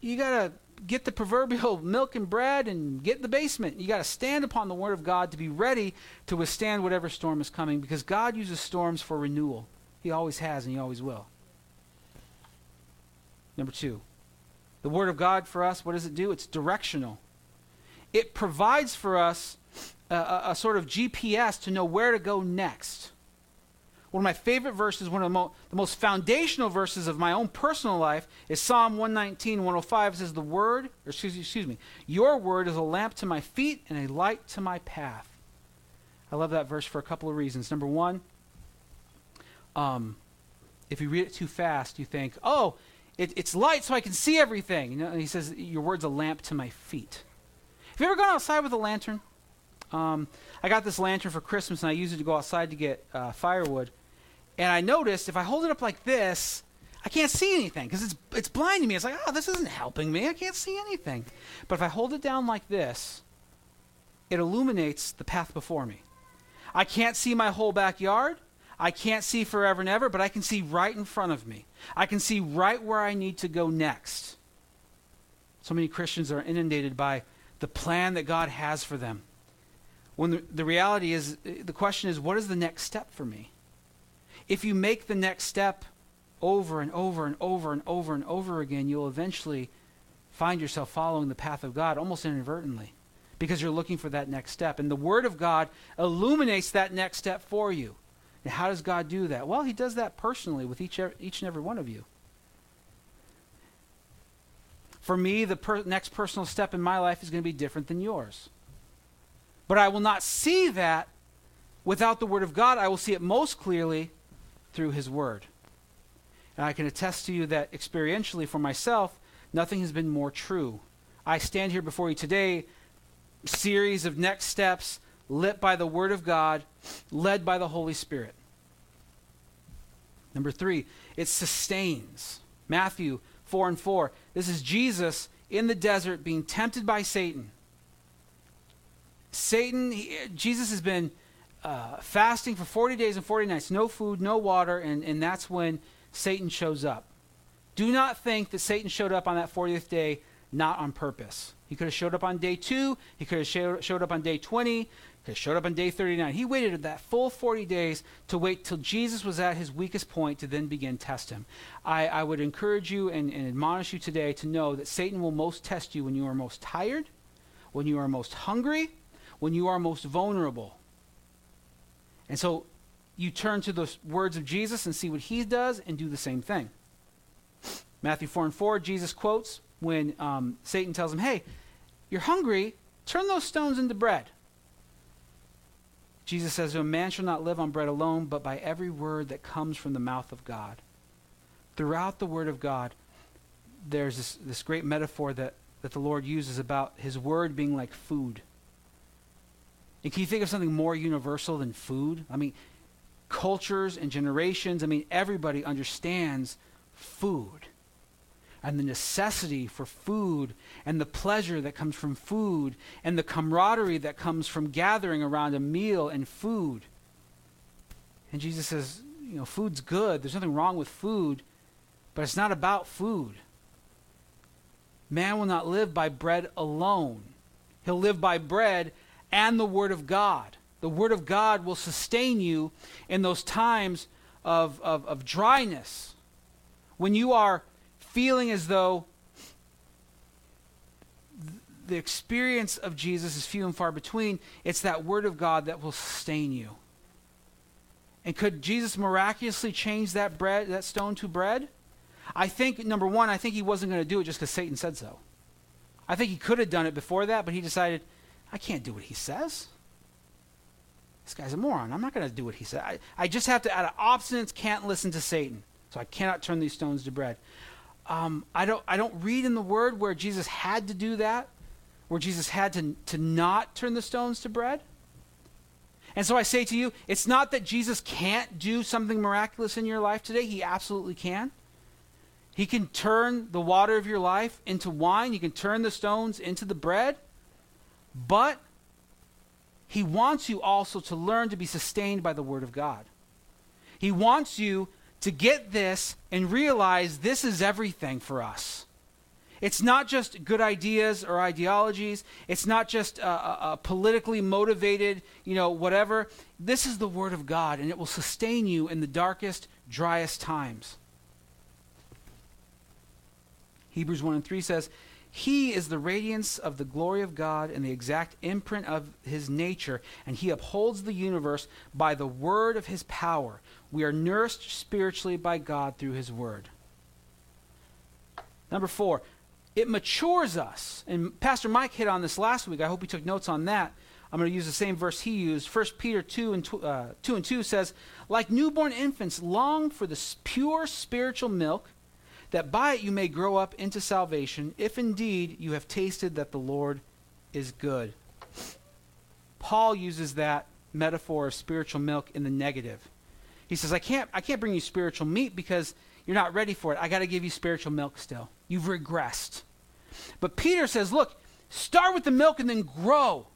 [0.00, 0.52] You got to
[0.86, 3.80] get the proverbial milk and bread and get in the basement.
[3.80, 5.94] You got to stand upon the word of God to be ready
[6.26, 9.66] to withstand whatever storm is coming because God uses storms for renewal.
[10.02, 11.26] He always has and he always will.
[13.62, 14.00] Number 2.
[14.82, 16.32] The word of God for us, what does it do?
[16.32, 17.20] It's directional.
[18.12, 19.56] It provides for us
[20.10, 23.12] a, a, sort of GPS to know where to go next.
[24.10, 27.30] One of my favorite verses, one of the, mo- the most foundational verses of my
[27.30, 30.14] own personal life, is Psalm 119, 105.
[30.14, 33.40] It says, The word, or excuse, excuse me, your word is a lamp to my
[33.40, 35.28] feet and a light to my path.
[36.32, 37.70] I love that verse for a couple of reasons.
[37.70, 38.22] Number one,
[39.76, 40.16] um,
[40.90, 42.74] if you read it too fast, you think, oh,
[43.22, 44.92] it, it's light so I can see everything.
[44.92, 47.22] You know, he says, Your word's a lamp to my feet.
[47.92, 49.20] Have you ever gone outside with a lantern?
[49.92, 50.26] Um,
[50.62, 53.04] I got this lantern for Christmas, and I used it to go outside to get
[53.14, 53.90] uh, firewood.
[54.58, 56.64] And I noticed if I hold it up like this,
[57.04, 58.96] I can't see anything because it's it's blinding me.
[58.96, 60.28] It's like, oh, this isn't helping me.
[60.28, 61.24] I can't see anything.
[61.68, 63.22] But if I hold it down like this,
[64.30, 66.02] it illuminates the path before me.
[66.74, 68.38] I can't see my whole backyard.
[68.78, 71.66] I can't see forever and ever, but I can see right in front of me.
[71.96, 74.36] I can see right where I need to go next.
[75.62, 77.22] So many Christians are inundated by
[77.60, 79.22] the plan that God has for them.
[80.16, 83.50] When the, the reality is, the question is, what is the next step for me?
[84.48, 85.84] If you make the next step
[86.42, 89.70] over and over and over and over and over again, you'll eventually
[90.30, 92.92] find yourself following the path of God almost inadvertently
[93.38, 94.78] because you're looking for that next step.
[94.78, 95.68] And the Word of God
[95.98, 97.94] illuminates that next step for you.
[98.44, 99.46] And how does God do that?
[99.46, 102.04] Well, He does that personally with each, each and every one of you.
[105.00, 107.88] For me, the per- next personal step in my life is going to be different
[107.88, 108.48] than yours.
[109.66, 111.08] But I will not see that
[111.84, 112.78] without the Word of God.
[112.78, 114.10] I will see it most clearly
[114.72, 115.46] through His Word.
[116.56, 119.18] And I can attest to you that experientially for myself,
[119.52, 120.80] nothing has been more true.
[121.26, 122.66] I stand here before you today,
[123.44, 125.00] series of next steps
[125.32, 126.62] lit by the Word of God,
[127.10, 128.34] led by the Holy Spirit.
[130.34, 132.40] Number three, it sustains.
[132.68, 134.12] Matthew 4 and 4.
[134.34, 137.50] This is Jesus in the desert being tempted by Satan.
[139.30, 141.10] Satan, he, Jesus has been
[141.64, 145.48] uh, fasting for 40 days and 40 nights, no food, no water, and, and that's
[145.48, 145.80] when
[146.12, 147.04] Satan shows up.
[147.74, 150.20] Do not think that Satan showed up on that 40th day
[150.52, 151.54] not on purpose.
[151.68, 154.20] He could have showed up on day two, he could have showed, showed up on
[154.20, 154.88] day 20,
[155.24, 156.32] have showed up on day 39.
[156.34, 160.40] He waited that full 40 days to wait till Jesus was at his weakest point
[160.40, 161.46] to then begin test him.
[161.84, 165.30] I, I would encourage you and, and admonish you today to know that Satan will
[165.30, 167.08] most test you when you are most tired,
[167.70, 168.90] when you are most hungry,
[169.38, 170.78] when you are most vulnerable.
[172.28, 172.66] And so
[173.16, 176.16] you turn to the words of Jesus and see what he does and do the
[176.16, 176.70] same thing.
[178.02, 181.44] Matthew 4 and 4, Jesus quotes when um, Satan tells him, Hey,
[182.10, 182.74] you're hungry,
[183.06, 184.30] turn those stones into bread.
[186.32, 189.42] Jesus says, A man shall not live on bread alone, but by every word that
[189.42, 190.78] comes from the mouth of God.
[191.76, 192.94] Throughout the Word of God,
[193.86, 197.92] there's this, this great metaphor that, that the Lord uses about His Word being like
[197.92, 198.40] food.
[200.02, 202.24] And can you think of something more universal than food?
[202.30, 202.54] I mean,
[203.28, 206.56] cultures and generations, I mean, everybody understands
[206.94, 207.66] food
[208.62, 210.54] and the necessity for food
[210.86, 215.54] and the pleasure that comes from food and the camaraderie that comes from gathering around
[215.54, 216.82] a meal and food.
[218.30, 220.22] And Jesus says, you know, food's good.
[220.22, 221.42] There's nothing wrong with food,
[222.14, 223.34] but it's not about food.
[225.10, 227.22] Man will not live by bread alone.
[227.84, 228.92] He'll live by bread
[229.30, 230.56] and the Word of God.
[230.80, 232.70] The Word of God will sustain you
[233.08, 234.06] in those times
[234.44, 236.14] of, of, of dryness.
[236.96, 237.62] When you are
[238.12, 239.06] feeling as though
[241.86, 245.82] the experience of Jesus is few and far between, it's that Word of God that
[245.82, 246.70] will sustain you.
[248.24, 251.68] And could Jesus miraculously change that bread, that stone to bread?
[252.36, 254.76] I think number one, I think he wasn't going to do it just because Satan
[254.76, 255.18] said so.
[256.08, 258.02] I think he could have done it before that, but he decided,
[258.52, 259.66] I can't do what he says.
[261.24, 261.92] This guy's a moron.
[261.92, 262.80] I'm not going to do what he said.
[262.80, 265.62] I, I just have to, out of obstinance, can't listen to Satan.
[265.90, 267.36] So I cannot turn these stones to bread.
[268.06, 268.82] Um, I don't.
[268.86, 271.48] I don't read in the Word where Jesus had to do that,
[272.08, 274.80] where Jesus had to to not turn the stones to bread.
[276.14, 279.86] And so I say to you, it's not that Jesus can't do something miraculous in
[279.86, 280.44] your life today.
[280.44, 281.52] He absolutely can.
[282.54, 286.38] He can turn the water of your life into wine, He can turn the stones
[286.38, 287.16] into the bread.
[288.14, 288.60] But
[289.88, 293.06] He wants you also to learn to be sustained by the Word of God.
[293.98, 294.88] He wants you
[295.22, 298.86] to get this and realize this is everything for us.
[299.60, 302.24] It's not just good ideas or ideologies.
[302.48, 306.28] It's not just a, politically motivated, you know, whatever.
[306.58, 310.40] This is the Word of God, and it will sustain you in the darkest, driest
[310.40, 310.96] times.
[313.90, 314.90] Hebrews 1 and 3 says,
[315.34, 319.48] He is the radiance of the glory of God and the exact imprint of His
[319.48, 323.62] nature, and He upholds the universe by the word of His power.
[323.90, 326.68] We are nourished spiritually by God through His word.
[328.70, 329.22] Number four,
[329.74, 331.02] it matures us.
[331.06, 332.82] And Pastor Mike hit on this last week.
[332.82, 333.94] I hope he took notes on that.
[334.30, 335.74] I'm going to use the same verse he used.
[335.74, 337.94] 1 Peter 2 and, tw- uh, 2 and 2 says,
[338.28, 341.88] Like newborn infants, long for the pure spiritual milk,
[342.52, 346.52] that by it you may grow up into salvation, if indeed you have tasted that
[346.52, 347.00] the Lord
[347.52, 348.12] is good.
[349.58, 353.00] Paul uses that metaphor of spiritual milk in the negative.
[353.68, 355.94] He says, I can't, I can't bring you spiritual meat because
[356.26, 356.98] you're not ready for it.
[357.00, 358.50] I got to give you spiritual milk still.
[358.68, 359.62] You've regressed.
[360.40, 363.46] But Peter says, look, start with the milk and then grow.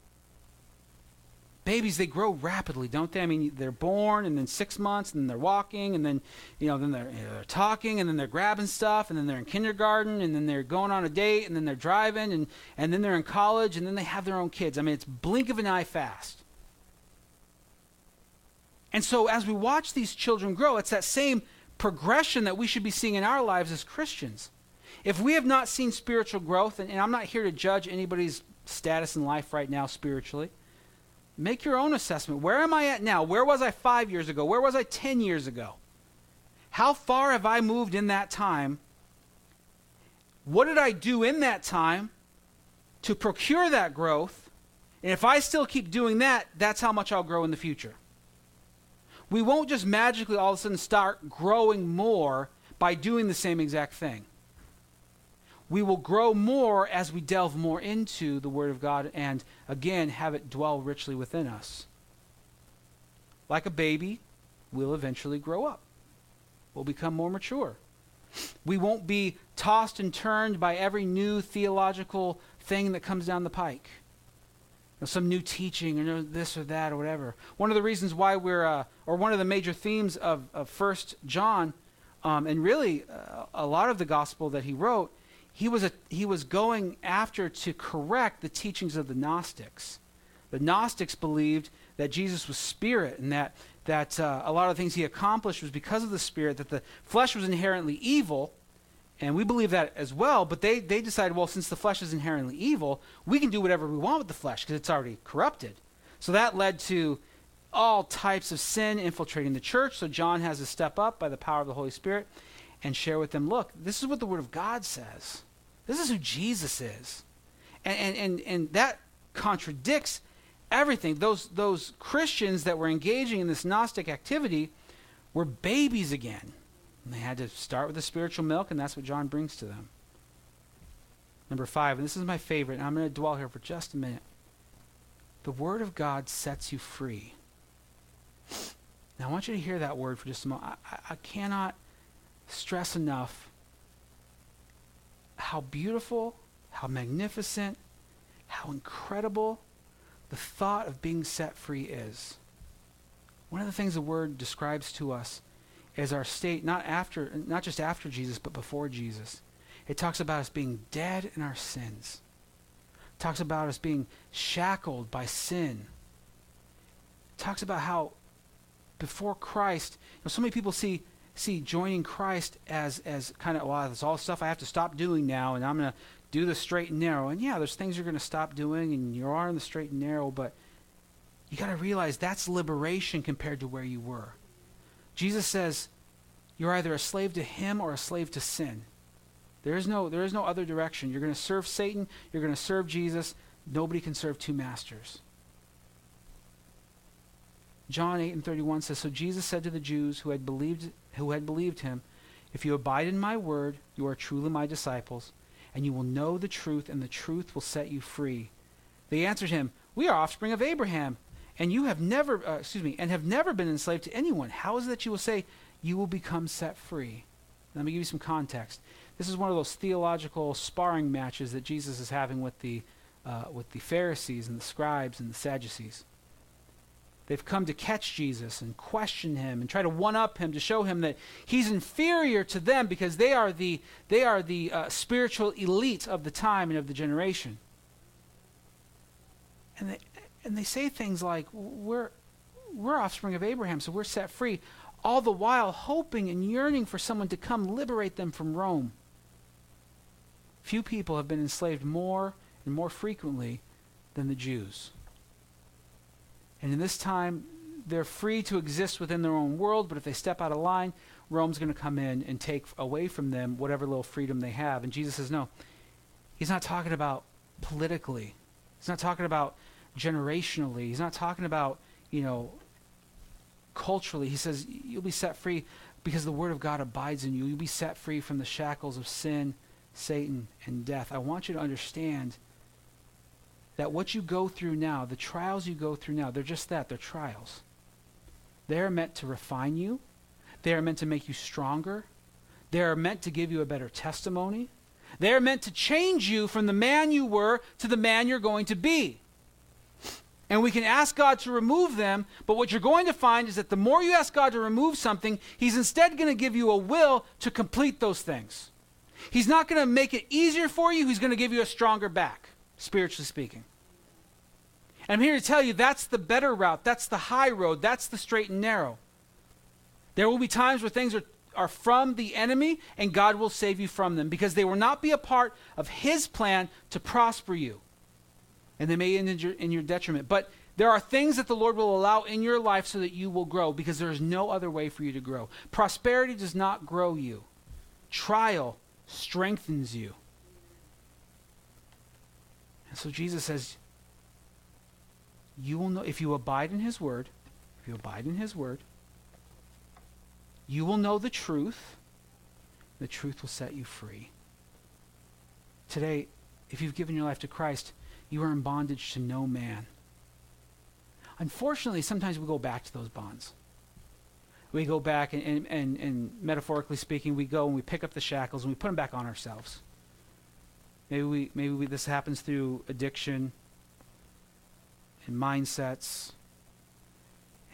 [1.67, 3.19] Babies, they grow rapidly, don't they?
[3.19, 6.21] I mean, they're born and then six months, and then they're walking, and then,
[6.59, 9.27] you know, then they're, you know, they're talking, and then they're grabbing stuff, and then
[9.27, 12.47] they're in kindergarten, and then they're going on a date, and then they're driving, and,
[12.77, 14.77] and then they're in college, and then they have their own kids.
[14.77, 16.41] I mean, it's blink of an eye fast.
[18.93, 21.41] And so as we watch these children grow, it's that same
[21.77, 24.51] progression that we should be seeing in our lives as Christians.
[25.03, 28.41] If we have not seen spiritual growth, and, and, I'm not here to judge anybody's
[28.63, 30.49] status in life right now spiritually,
[31.37, 32.41] make your own assessment.
[32.41, 33.23] Where am I at now?
[33.23, 34.43] Where was I five years ago?
[34.43, 35.75] Where was I 10 years ago?
[36.71, 38.79] How far have I moved in that time?
[40.45, 42.09] What did I do in that time
[43.03, 44.49] to procure that growth?
[45.03, 47.95] And if I still keep doing that, that's how much I'll grow in the future.
[49.29, 53.59] We won't just magically all of a sudden start growing more by doing the same
[53.59, 54.25] exact thing.
[55.69, 60.09] We will grow more as we delve more into the Word of God and, again,
[60.09, 61.87] have it dwell richly within us.
[63.49, 64.19] Like a baby,
[64.71, 65.81] we'll eventually grow up.
[66.73, 67.77] We'll become more mature.
[68.65, 73.49] We won't be tossed and turned by every new theological thing that comes down the
[73.49, 73.89] pike
[74.99, 77.35] know, some new teaching or this or that or whatever.
[77.57, 80.69] One of the reasons why we're, uh, or one of the major themes of, of
[80.69, 81.73] First John,
[82.23, 85.11] um, and really uh, a lot of the gospel that he wrote,
[85.57, 89.97] he was, a, he was going after to correct the teachings of the Gnostics.
[90.51, 94.79] The Gnostics believed that Jesus was spirit and that, that uh, a lot of the
[94.79, 98.53] things he accomplished was because of the spirit, that the flesh was inherently evil,
[99.19, 102.13] and we believe that as well, but they, they decided, well, since the flesh is
[102.13, 105.73] inherently evil, we can do whatever we want with the flesh because it's already corrupted.
[106.19, 107.17] So that led to
[107.73, 109.97] all types of sin infiltrating the church.
[109.97, 112.27] So John has to step up by the power of the Holy Spirit
[112.83, 115.41] and share with them look, this is what the Word of God says.
[115.87, 117.23] This is who Jesus is.
[117.83, 118.99] And, and, and, and that
[119.33, 120.21] contradicts
[120.69, 121.15] everything.
[121.15, 124.69] Those, those Christians that were engaging in this Gnostic activity
[125.33, 126.53] were babies again.
[127.05, 129.65] And they had to start with the spiritual milk, and that's what John brings to
[129.65, 129.89] them.
[131.49, 133.93] Number five, and this is my favorite, and I'm going to dwell here for just
[133.93, 134.21] a minute.
[135.43, 137.33] The Word of God sets you free.
[139.17, 140.77] Now, I want you to hear that word for just a moment.
[140.91, 141.75] I, I, I cannot
[142.47, 143.46] stress enough
[145.37, 146.35] how beautiful,
[146.71, 147.77] how magnificent,
[148.47, 149.59] how incredible
[150.29, 152.37] the thought of being set free is.
[153.49, 155.41] One of the things the Word describes to us
[155.95, 159.41] is our state not after not just after Jesus but before Jesus.
[159.87, 162.21] It talks about us being dead in our sins.
[163.17, 165.87] It talks about us being shackled by sin.
[167.37, 168.11] talks about how
[168.99, 171.03] before Christ, you know, so many people see
[171.39, 174.97] see joining Christ as as kind of well, there's all stuff I have to stop
[174.97, 175.97] doing now, and I'm going to
[176.31, 177.29] do the straight and narrow.
[177.29, 179.91] And yeah, there's things you're going to stop doing, and you are in the straight
[179.91, 180.53] and narrow, but
[181.49, 184.33] you got to realize that's liberation compared to where you were.
[185.15, 185.89] Jesus says
[186.57, 188.83] you're either a slave to him or a slave to sin.
[189.63, 191.11] There is no there is no other direction.
[191.11, 193.35] You're going to serve Satan, you're going to serve Jesus.
[193.65, 195.21] Nobody can serve two masters.
[197.89, 201.31] John 8 and 31 says so Jesus said to the Jews who had believed who
[201.31, 202.01] had believed him,
[202.53, 205.31] if you abide in my word, you are truly my disciples,
[205.73, 208.49] and you will know the truth and the truth will set you free.
[209.09, 211.17] They answered him, we are offspring of Abraham
[211.59, 214.49] and you have never, uh, excuse me, and have never been enslaved to anyone.
[214.49, 215.45] How is it that you will say,
[215.81, 217.23] you will become set free?
[217.75, 218.79] Let me give you some context.
[219.17, 222.83] This is one of those theological sparring matches that Jesus is having with the,
[223.25, 226.03] uh, with the Pharisees and the scribes and the Sadducees.
[227.27, 230.61] They've come to catch Jesus and question him and try to one up him to
[230.61, 234.89] show him that he's inferior to them because they are the, they are the uh,
[234.89, 237.57] spiritual elite of the time and of the generation.
[239.77, 239.99] And they,
[240.45, 242.11] and they say things like, we're,
[242.73, 244.61] we're offspring of Abraham, so we're set free,
[245.03, 248.93] all the while hoping and yearning for someone to come liberate them from Rome.
[250.63, 253.59] Few people have been enslaved more and more frequently
[254.13, 254.91] than the Jews.
[256.61, 257.45] And in this time,
[257.85, 260.93] they're free to exist within their own world, but if they step out of line,
[261.29, 264.83] Rome's going to come in and take away from them whatever little freedom they have.
[264.83, 265.47] And Jesus says, no,
[266.35, 267.23] he's not talking about
[267.61, 268.35] politically.
[268.79, 269.55] He's not talking about
[269.97, 270.87] generationally.
[270.87, 271.79] He's not talking about,
[272.11, 272.51] you know,
[273.73, 274.27] culturally.
[274.27, 275.65] He says you'll be set free
[276.03, 277.45] because the word of God abides in you.
[277.45, 279.53] You'll be set free from the shackles of sin,
[279.93, 281.11] Satan, and death.
[281.11, 282.37] I want you to understand
[283.77, 286.89] that what you go through now, the trials you go through now, they're just that.
[286.89, 287.61] They're trials.
[288.67, 289.99] They're meant to refine you.
[290.63, 292.05] They are meant to make you stronger.
[292.71, 294.69] They are meant to give you a better testimony.
[295.19, 298.39] They are meant to change you from the man you were to the man you're
[298.39, 299.19] going to be.
[300.49, 303.55] And we can ask God to remove them, but what you're going to find is
[303.55, 306.71] that the more you ask God to remove something, He's instead going to give you
[306.71, 308.69] a will to complete those things.
[309.29, 311.65] He's not going to make it easier for you, He's going to give you a
[311.65, 313.63] stronger back, spiritually speaking.
[315.09, 318.17] I'm here to tell you that's the better route, that's the high road, that's the
[318.17, 318.97] straight and narrow.
[320.15, 321.23] There will be times where things are,
[321.55, 325.01] are from the enemy, and God will save you from them because they will not
[325.01, 327.81] be a part of His plan to prosper you
[328.79, 330.27] and they may end in your, in your detriment.
[330.27, 333.29] But there are things that the Lord will allow in your life so that you
[333.29, 335.49] will grow because there is no other way for you to grow.
[335.71, 337.43] Prosperity does not grow you,
[338.09, 340.13] trial strengthens you.
[342.89, 343.77] And so Jesus says,
[345.57, 347.29] You will know, if you abide in His word,
[347.81, 348.79] if you abide in His word,
[350.67, 351.95] you will know the truth.
[352.99, 354.31] The truth will set you free.
[355.89, 356.27] Today,
[356.69, 357.93] if you've given your life to Christ,
[358.29, 359.85] you are in bondage to no man.
[361.39, 363.53] Unfortunately, sometimes we go back to those bonds.
[364.71, 368.13] We go back, and, and, and, and metaphorically speaking, we go and we pick up
[368.13, 369.81] the shackles and we put them back on ourselves.
[371.09, 373.51] Maybe, we, maybe we, this happens through addiction
[375.25, 376.31] and mindsets.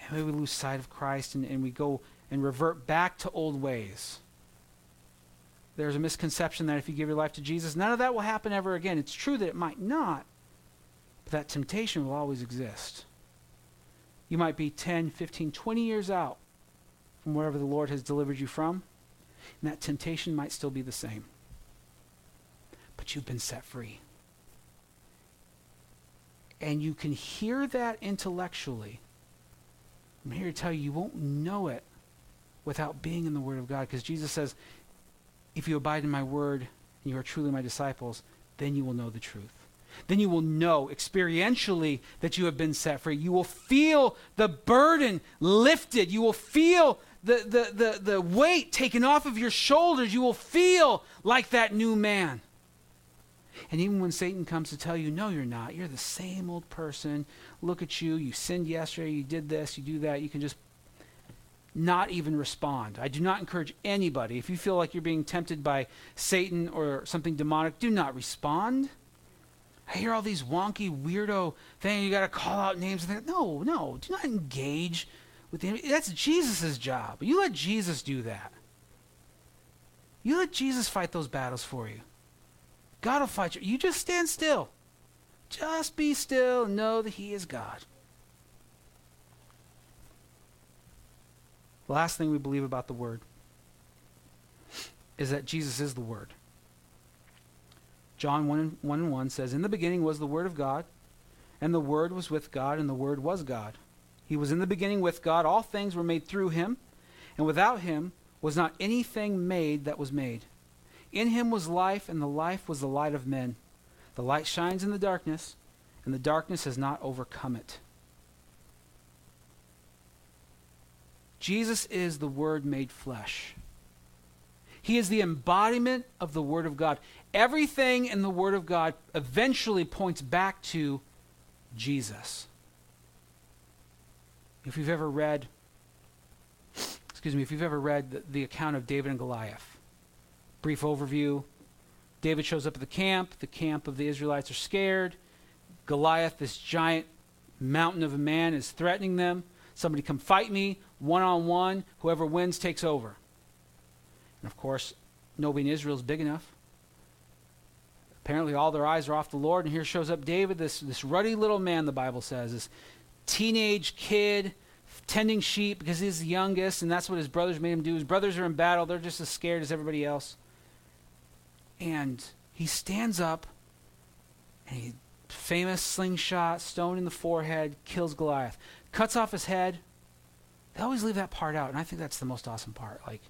[0.01, 3.29] And maybe we lose sight of Christ and, and we go and revert back to
[3.31, 4.19] old ways.
[5.75, 8.21] There's a misconception that if you give your life to Jesus, none of that will
[8.21, 8.99] happen ever again.
[8.99, 10.25] It's true that it might not,
[11.25, 13.05] but that temptation will always exist.
[14.29, 16.37] You might be 10, 15, 20 years out
[17.23, 18.83] from wherever the Lord has delivered you from,
[19.61, 21.25] and that temptation might still be the same.
[23.03, 23.99] But you've been set free.
[26.61, 29.01] And you can hear that intellectually.
[30.23, 31.83] I'm here to tell you, you won't know it
[32.63, 34.55] without being in the Word of God, because Jesus says,
[35.53, 38.23] if you abide in my Word and you are truly my disciples,
[38.55, 39.51] then you will know the truth
[40.07, 43.15] then you will know experientially that you have been set free.
[43.15, 46.11] You will feel the burden lifted.
[46.11, 50.11] You will feel the, the, the, the weight taken off of your shoulders.
[50.11, 52.41] You will feel like that new man.
[53.71, 56.69] And even when Satan comes to tell you, no, you're not, you're the same old
[56.69, 57.25] person.
[57.61, 58.15] Look at you.
[58.15, 59.11] You sinned yesterday.
[59.11, 59.77] You did this.
[59.77, 60.21] You do that.
[60.21, 60.55] You can just
[61.75, 62.99] not even respond.
[63.01, 67.05] I do not encourage anybody, if you feel like you're being tempted by Satan or
[67.05, 68.89] something demonic, do not respond.
[69.87, 72.05] I hear all these wonky, weirdo things.
[72.05, 73.07] You got to call out names.
[73.25, 75.07] No, no, do not engage
[75.51, 75.89] with the enemy.
[75.89, 77.21] That's Jesus' job.
[77.21, 78.51] You let Jesus do that.
[80.21, 82.01] You let Jesus fight those battles for you.
[83.03, 83.61] God will fight you.
[83.61, 84.69] You just stand still.
[85.49, 87.79] Just be still and know that He is God.
[91.85, 93.19] The last thing we believe about the Word
[95.17, 96.33] is that Jesus is the Word.
[98.17, 100.85] John 1 and 1, and 1 says, In the beginning was the Word of God,
[101.59, 103.77] and the Word was with God, and the Word was God.
[104.25, 105.45] He was in the beginning with God.
[105.45, 106.77] All things were made through him,
[107.37, 110.45] and without him was not anything made that was made.
[111.13, 113.55] In him was life, and the life was the light of men.
[114.15, 115.55] The light shines in the darkness,
[116.03, 117.77] and the darkness has not overcome it.
[121.39, 123.53] Jesus is the Word made flesh.
[124.81, 126.99] He is the embodiment of the Word of God.
[127.33, 130.99] Everything in the Word of God eventually points back to
[131.77, 132.47] Jesus.
[134.65, 135.47] If you've ever read,
[137.09, 139.72] excuse me, if you've ever read the, the account of David and Goliath,
[140.63, 141.43] brief overview
[142.23, 143.37] David shows up at the camp.
[143.39, 145.17] The camp of the Israelites are scared.
[145.85, 147.05] Goliath, this giant
[147.59, 149.43] mountain of a man, is threatening them.
[149.75, 151.83] Somebody come fight me, one on one.
[151.99, 153.17] Whoever wins takes over.
[154.41, 154.93] And of course,
[155.37, 156.53] nobody in Israel is big enough.
[158.23, 159.65] Apparently, all their eyes are off the Lord.
[159.65, 162.69] And here shows up David, this, this ruddy little man, the Bible says, this
[163.25, 164.53] teenage kid
[165.07, 167.95] tending sheep because he's the youngest, and that's what his brothers made him do.
[167.95, 170.37] His brothers are in battle, they're just as scared as everybody else.
[171.79, 173.47] And he stands up,
[174.67, 174.93] and he,
[175.27, 178.57] famous slingshot, stone in the forehead, kills Goliath,
[178.91, 179.79] cuts off his head.
[180.75, 183.01] They always leave that part out, and I think that's the most awesome part.
[183.05, 183.21] Like,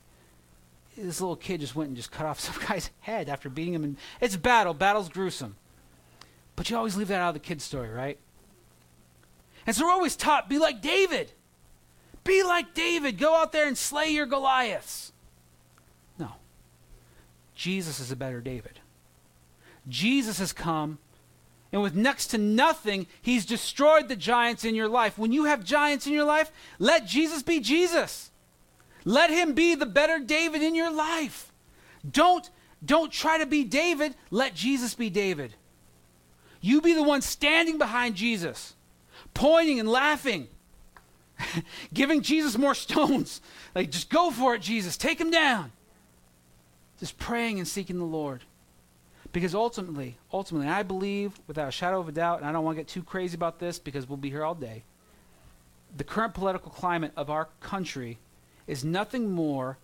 [0.98, 3.84] this little kid just went and just cut off some guy's head after beating him.
[3.84, 4.74] And it's battle.
[4.74, 5.56] Battle's gruesome.
[6.56, 8.20] But you always leave that out of the kid's story, right?
[9.66, 11.32] And so we're always taught be like David.
[12.24, 13.18] Be like David.
[13.18, 15.13] Go out there and slay your Goliaths.
[17.64, 18.82] Jesus is a better David.
[19.88, 21.00] Jesus has come,
[21.72, 25.18] and with next to nothing, he's destroyed the giants in your life.
[25.18, 28.32] When you have giants in your life, let Jesus be Jesus.
[29.06, 31.54] Let him be the better David in your life.
[32.12, 32.50] Don't,
[32.84, 34.14] don't try to be David.
[34.30, 35.54] Let Jesus be David.
[36.60, 38.74] You be the one standing behind Jesus
[39.34, 40.50] pointing and laughing,
[41.94, 43.40] giving Jesus more stones.
[43.74, 44.98] Like, just go for it, Jesus.
[44.98, 45.72] Take him down.
[47.04, 48.44] Just praying and seeking the Lord.
[49.34, 52.78] Because ultimately, ultimately, I believe without a shadow of a doubt, and I don't want
[52.78, 54.84] to get too crazy about this because we'll be here all day.
[55.98, 58.20] The current political climate of our country
[58.68, 59.78] is nothing more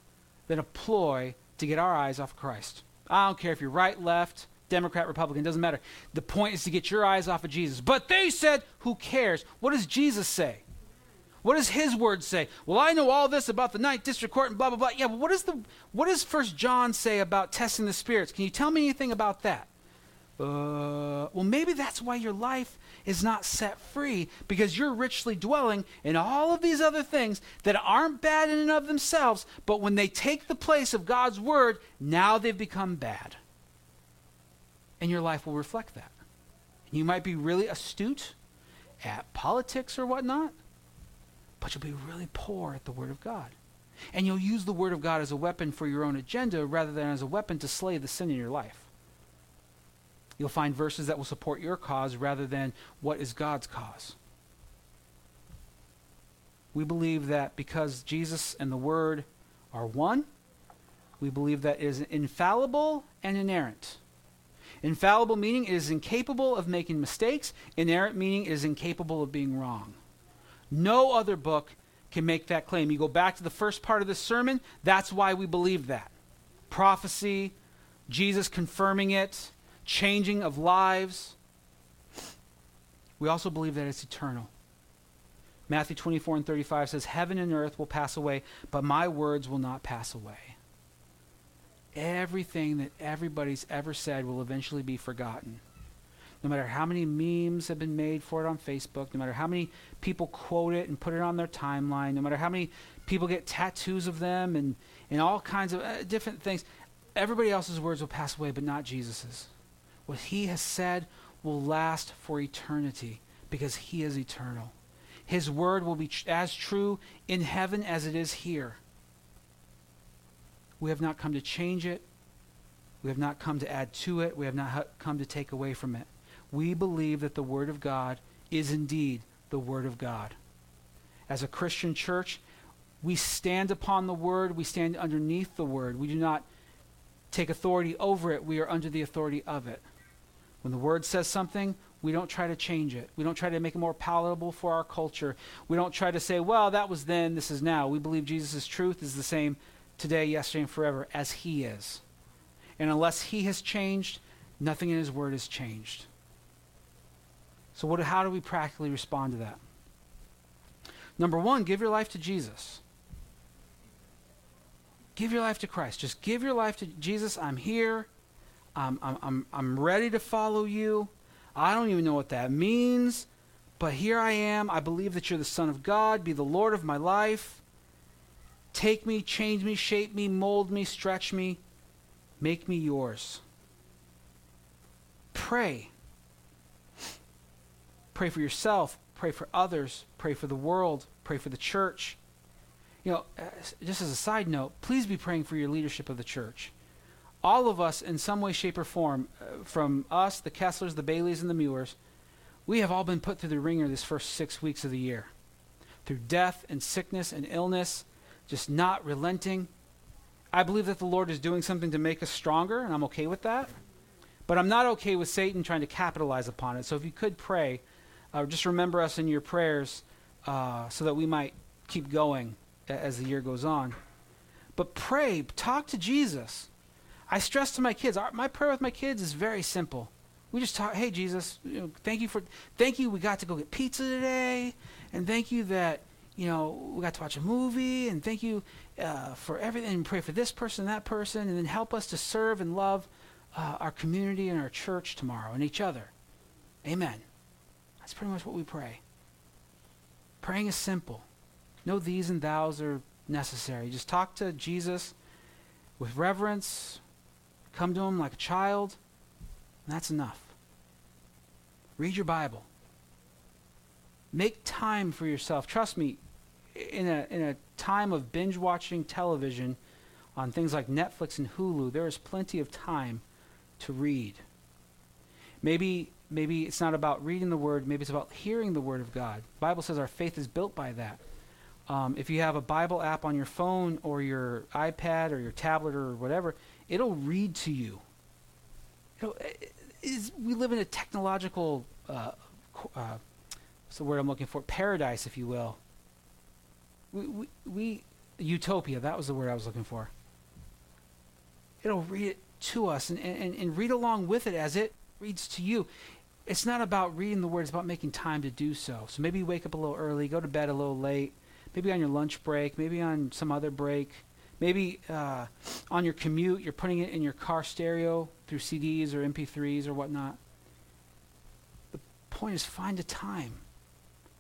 [0.47, 2.84] than a ploy to get our eyes off Christ.
[3.09, 5.82] I don't care if you're right, left, Democrat, Republican, doesn't matter.
[6.13, 7.82] The point is to get your eyes off of Jesus.
[7.82, 9.43] But they said, who cares?
[9.59, 10.59] What does Jesus say?
[11.42, 12.50] What does his word say?
[12.66, 14.90] Well, I know all this about the ninth district court and blah blah blah.
[14.96, 15.60] Yeah, but what does the
[15.92, 18.32] what does First John say about testing the spirits?
[18.32, 19.68] Can you tell me anything about that?
[20.40, 25.84] Uh, well, maybe that's why your life is not set free because you're richly dwelling
[26.04, 29.96] in all of these other things that aren't bad in and of themselves, but when
[29.96, 33.36] they take the place of God's word, now they've become bad
[35.02, 36.12] and your life will reflect that.
[36.92, 38.34] You might be really astute
[39.04, 40.52] at politics or whatnot,
[41.60, 43.49] but you'll be really poor at the Word of God.
[44.14, 46.91] And you'll use the Word of God as a weapon for your own agenda rather
[46.91, 48.78] than as a weapon to slay the sin in your life.
[50.38, 54.16] You'll find verses that will support your cause rather than what is God's cause.
[56.74, 59.26] We believe that because Jesus and the Word
[59.74, 60.24] are one,
[61.20, 63.97] we believe that it is infallible and inerrant.
[64.82, 67.53] Infallible meaning it is incapable of making mistakes.
[67.76, 69.93] Inerrant meaning it is incapable of being wrong.
[70.72, 71.72] No other book
[72.11, 72.91] can make that claim.
[72.91, 76.11] You go back to the first part of the sermon, that's why we believe that.
[76.70, 77.53] Prophecy,
[78.09, 79.51] Jesus confirming it,
[79.86, 81.36] changing of lives.
[83.20, 84.49] We also believe that it's eternal.
[85.67, 89.59] Matthew 24 and 35 says, Heaven and earth will pass away, but my words will
[89.59, 90.49] not pass away
[91.95, 95.59] everything that everybody's ever said will eventually be forgotten.
[96.42, 99.48] No matter how many memes have been made for it on Facebook, no matter how
[99.48, 99.70] many
[100.00, 102.70] people quote it and put it on their timeline, no matter how many
[103.06, 104.76] people get tattoos of them and,
[105.12, 106.64] and all kinds of uh, different things,
[107.16, 109.48] everybody else's words will pass away, but not Jesus's.
[110.06, 111.08] What he has said
[111.44, 113.20] will last for eternity
[113.50, 114.72] because he is eternal.
[115.26, 118.78] His word will be tr- as true in heaven as it is here.
[120.80, 122.02] We have not come to change it.
[123.04, 124.38] We have not come to add to it.
[124.38, 126.08] We have not come to take away from it.
[126.52, 128.20] We believe that the Word of God
[128.52, 130.36] is indeed the Word of God.
[131.30, 132.39] As a Christian church,
[133.04, 136.00] we stand upon the Word, we stand underneath the Word.
[136.00, 136.43] We do not
[137.32, 139.82] take authority over it, we are under the authority of it.
[140.64, 143.10] When the Word says something, We don't try to change it.
[143.16, 145.36] We don't try to make it more palatable for our culture.
[145.68, 147.88] We don't try to say, well, that was then, this is now.
[147.88, 149.58] We believe Jesus' truth is the same
[149.97, 152.02] today, yesterday, and forever as He is.
[152.78, 154.20] And unless He has changed,
[154.60, 156.06] nothing in His Word has changed.
[157.80, 159.57] So, what, how do we practically respond to that?
[161.17, 162.82] Number one, give your life to Jesus.
[165.15, 166.01] Give your life to Christ.
[166.01, 167.38] Just give your life to Jesus.
[167.38, 168.07] I'm here.
[168.75, 171.07] I'm, I'm, I'm, I'm ready to follow you.
[171.55, 173.27] I don't even know what that means,
[173.80, 174.69] but here I am.
[174.69, 176.21] I believe that you're the Son of God.
[176.21, 177.61] Be the Lord of my life.
[178.73, 181.59] Take me, change me, shape me, mold me, stretch me,
[182.41, 183.39] make me yours.
[185.34, 185.89] Pray.
[188.20, 188.99] Pray for yourself.
[189.15, 190.03] Pray for others.
[190.17, 191.05] Pray for the world.
[191.24, 192.17] Pray for the church.
[193.05, 193.43] You know, uh,
[193.82, 196.74] just as a side note, please be praying for your leadership of the church.
[197.41, 201.01] All of us, in some way, shape, or form, uh, from us, the Kesslers, the
[201.01, 201.95] Baileys, and the Muirs,
[202.67, 205.28] we have all been put through the ringer this first six weeks of the year.
[206.05, 208.03] Through death and sickness and illness,
[208.49, 209.70] just not relenting.
[210.51, 213.28] I believe that the Lord is doing something to make us stronger, and I'm okay
[213.28, 213.70] with that.
[214.45, 216.84] But I'm not okay with Satan trying to capitalize upon it.
[216.84, 217.80] So if you could pray,
[218.34, 220.03] uh, just remember us in your prayers
[220.45, 221.53] uh, so that we might
[221.88, 222.55] keep going
[222.88, 223.93] as the year goes on.
[224.75, 226.69] But pray, talk to Jesus.
[227.30, 230.09] I stress to my kids, our, my prayer with my kids is very simple.
[230.51, 232.41] We just talk, hey Jesus, you know, thank you for,
[232.77, 233.09] thank you.
[233.09, 234.73] We got to go get pizza today,
[235.13, 236.01] and thank you that
[236.36, 238.63] you know we got to watch a movie, and thank you
[238.97, 239.93] uh, for everything.
[239.93, 243.07] And pray for this person, that person, and then help us to serve and love
[243.55, 246.09] uh, our community and our church tomorrow and each other.
[246.88, 247.21] Amen.
[248.10, 249.01] That's pretty much what we pray.
[250.41, 251.22] Praying is simple.
[251.86, 253.91] No these and thous are necessary.
[253.91, 255.14] Just talk to Jesus
[255.99, 257.01] with reverence,
[257.72, 258.95] come to him like a child,
[259.86, 260.41] and that's enough.
[261.99, 262.64] Read your Bible.
[264.34, 265.68] Make time for yourself.
[265.68, 266.18] Trust me,
[266.74, 269.78] in a, in a time of binge watching television
[270.36, 273.22] on things like Netflix and Hulu, there is plenty of time
[273.78, 274.34] to read.
[275.62, 279.13] Maybe maybe it's not about reading the word, maybe it's about hearing the word of
[279.13, 279.38] God.
[279.38, 281.19] The Bible says our faith is built by that.
[281.88, 285.51] Um, if you have a Bible app on your phone or your iPad or your
[285.51, 286.55] tablet or whatever,
[286.88, 287.99] it'll read to you.
[289.17, 292.32] It'll, it, is, we live in a technological, uh,
[292.95, 293.17] uh,
[293.88, 294.61] what's the word I'm looking for?
[294.61, 295.77] Paradise, if you will.
[297.11, 298.03] We, we, we,
[298.38, 300.09] utopia, that was the word I was looking for.
[301.84, 305.47] It'll read it to us and, and, and read along with it as it reads
[305.49, 305.88] to you.
[306.50, 309.06] It's not about reading the word, it's about making time to do so.
[309.08, 311.32] So maybe wake up a little early, go to bed a little late,
[311.76, 314.10] maybe on your lunch break, maybe on some other break,
[314.60, 315.45] maybe uh,
[315.91, 319.93] on your commute, you're putting it in your car stereo through CDs or MP3s or
[319.93, 320.38] whatnot.
[321.91, 322.00] The
[322.32, 323.54] point is find a time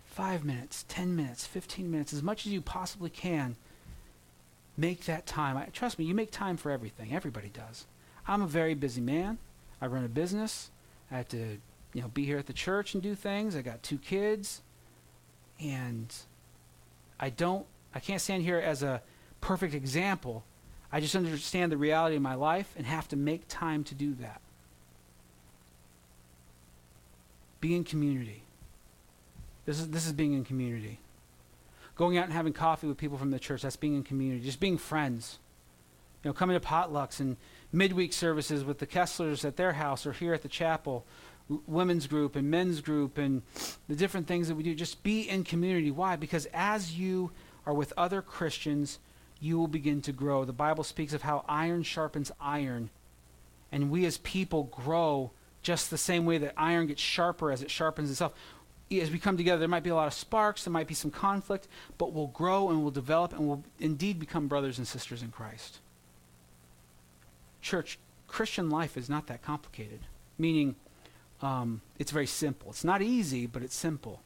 [0.03, 3.55] five minutes, 10 minutes, 15 minutes, as much as you possibly can.
[4.75, 5.57] Make that time.
[5.57, 7.13] I, trust me, you make time for everything.
[7.13, 7.85] Everybody does.
[8.27, 9.37] I'm a very busy man.
[9.79, 10.71] I run a business.
[11.11, 11.59] I have to,
[11.93, 13.55] you know, be here at the church and do things.
[13.55, 14.61] I got two kids.
[15.59, 16.13] And
[17.19, 19.01] I don't, I can't stand here as a
[19.41, 20.43] perfect example.
[20.91, 24.13] I just understand the reality of my life and have to make time to do
[24.15, 24.41] that.
[27.59, 28.43] Be in community.
[29.65, 30.99] This is, this is being in community.
[31.95, 34.43] Going out and having coffee with people from the church, that's being in community.
[34.43, 35.39] Just being friends.
[36.23, 37.35] You know, coming to potlucks and
[37.71, 41.05] midweek services with the Kesslers at their house or here at the chapel
[41.67, 43.41] women's group and men's group and
[43.87, 44.75] the different things that we do.
[44.75, 45.91] Just be in community.
[45.91, 46.15] Why?
[46.15, 47.31] Because as you
[47.65, 48.99] are with other Christians,
[49.39, 50.45] you will begin to grow.
[50.45, 52.89] The Bible speaks of how iron sharpens iron,
[53.71, 55.31] and we as people grow
[55.61, 58.33] just the same way that iron gets sharper as it sharpens itself.
[58.91, 61.11] As we come together, there might be a lot of sparks, there might be some
[61.11, 65.29] conflict, but we'll grow and we'll develop and we'll indeed become brothers and sisters in
[65.29, 65.79] Christ.
[67.61, 69.99] Church, Christian life is not that complicated,
[70.37, 70.75] meaning
[71.41, 72.69] um, it's very simple.
[72.69, 74.21] It's not easy, but it's simple.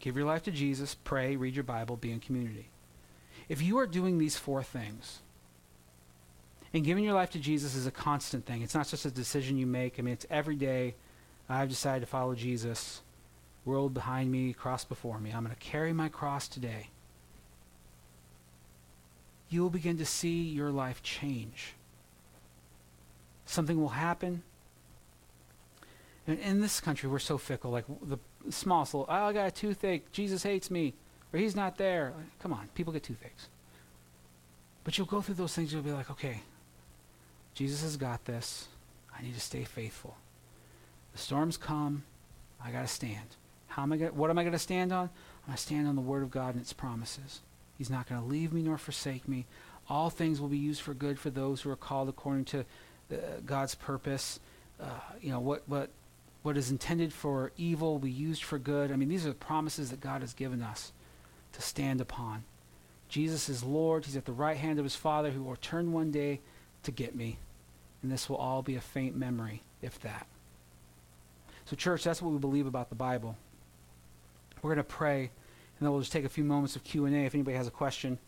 [0.00, 2.68] Give your life to Jesus, pray, read your Bible, be in community.
[3.48, 5.20] If you are doing these four things,
[6.74, 9.56] and giving your life to Jesus is a constant thing, it's not just a decision
[9.56, 9.98] you make.
[9.98, 10.96] I mean, it's every day.
[11.48, 13.00] I've decided to follow Jesus.
[13.64, 15.30] World behind me, cross before me.
[15.30, 16.88] I'm going to carry my cross today.
[19.48, 21.74] You will begin to see your life change
[23.46, 24.42] something will happen.
[26.26, 27.70] And in this country, we're so fickle.
[27.70, 28.18] Like the
[28.50, 30.10] smallest little, oh, I got a toothache.
[30.12, 30.94] Jesus hates me,
[31.32, 32.12] or he's not there.
[32.16, 33.48] Like, come on, people get toothaches.
[34.84, 35.72] But you'll go through those things.
[35.72, 36.42] You'll be like, okay,
[37.54, 38.68] Jesus has got this.
[39.16, 40.16] I need to stay faithful.
[41.12, 42.04] The storms come.
[42.62, 43.36] I got to stand.
[43.68, 45.10] How am I gonna, what am I going to stand on?
[45.42, 47.40] I'm going to stand on the Word of God and its promises.
[47.76, 49.46] He's not going to leave me nor forsake me.
[49.88, 52.64] All things will be used for good for those who are called according to
[53.44, 54.40] God's purpose.
[54.80, 54.86] Uh,
[55.20, 55.90] you know what what
[56.42, 58.92] what is intended for evil be used for good.
[58.92, 60.92] I mean, these are the promises that God has given us
[61.52, 62.44] to stand upon.
[63.08, 64.04] Jesus is Lord.
[64.04, 66.40] He's at the right hand of his Father, who will return one day
[66.82, 67.38] to get me.
[68.02, 70.26] And this will all be a faint memory, if that.
[71.64, 73.36] So, church, that's what we believe about the Bible.
[74.60, 75.30] We're going to pray, and
[75.80, 78.18] then we'll just take a few moments of Q&A if anybody has a question.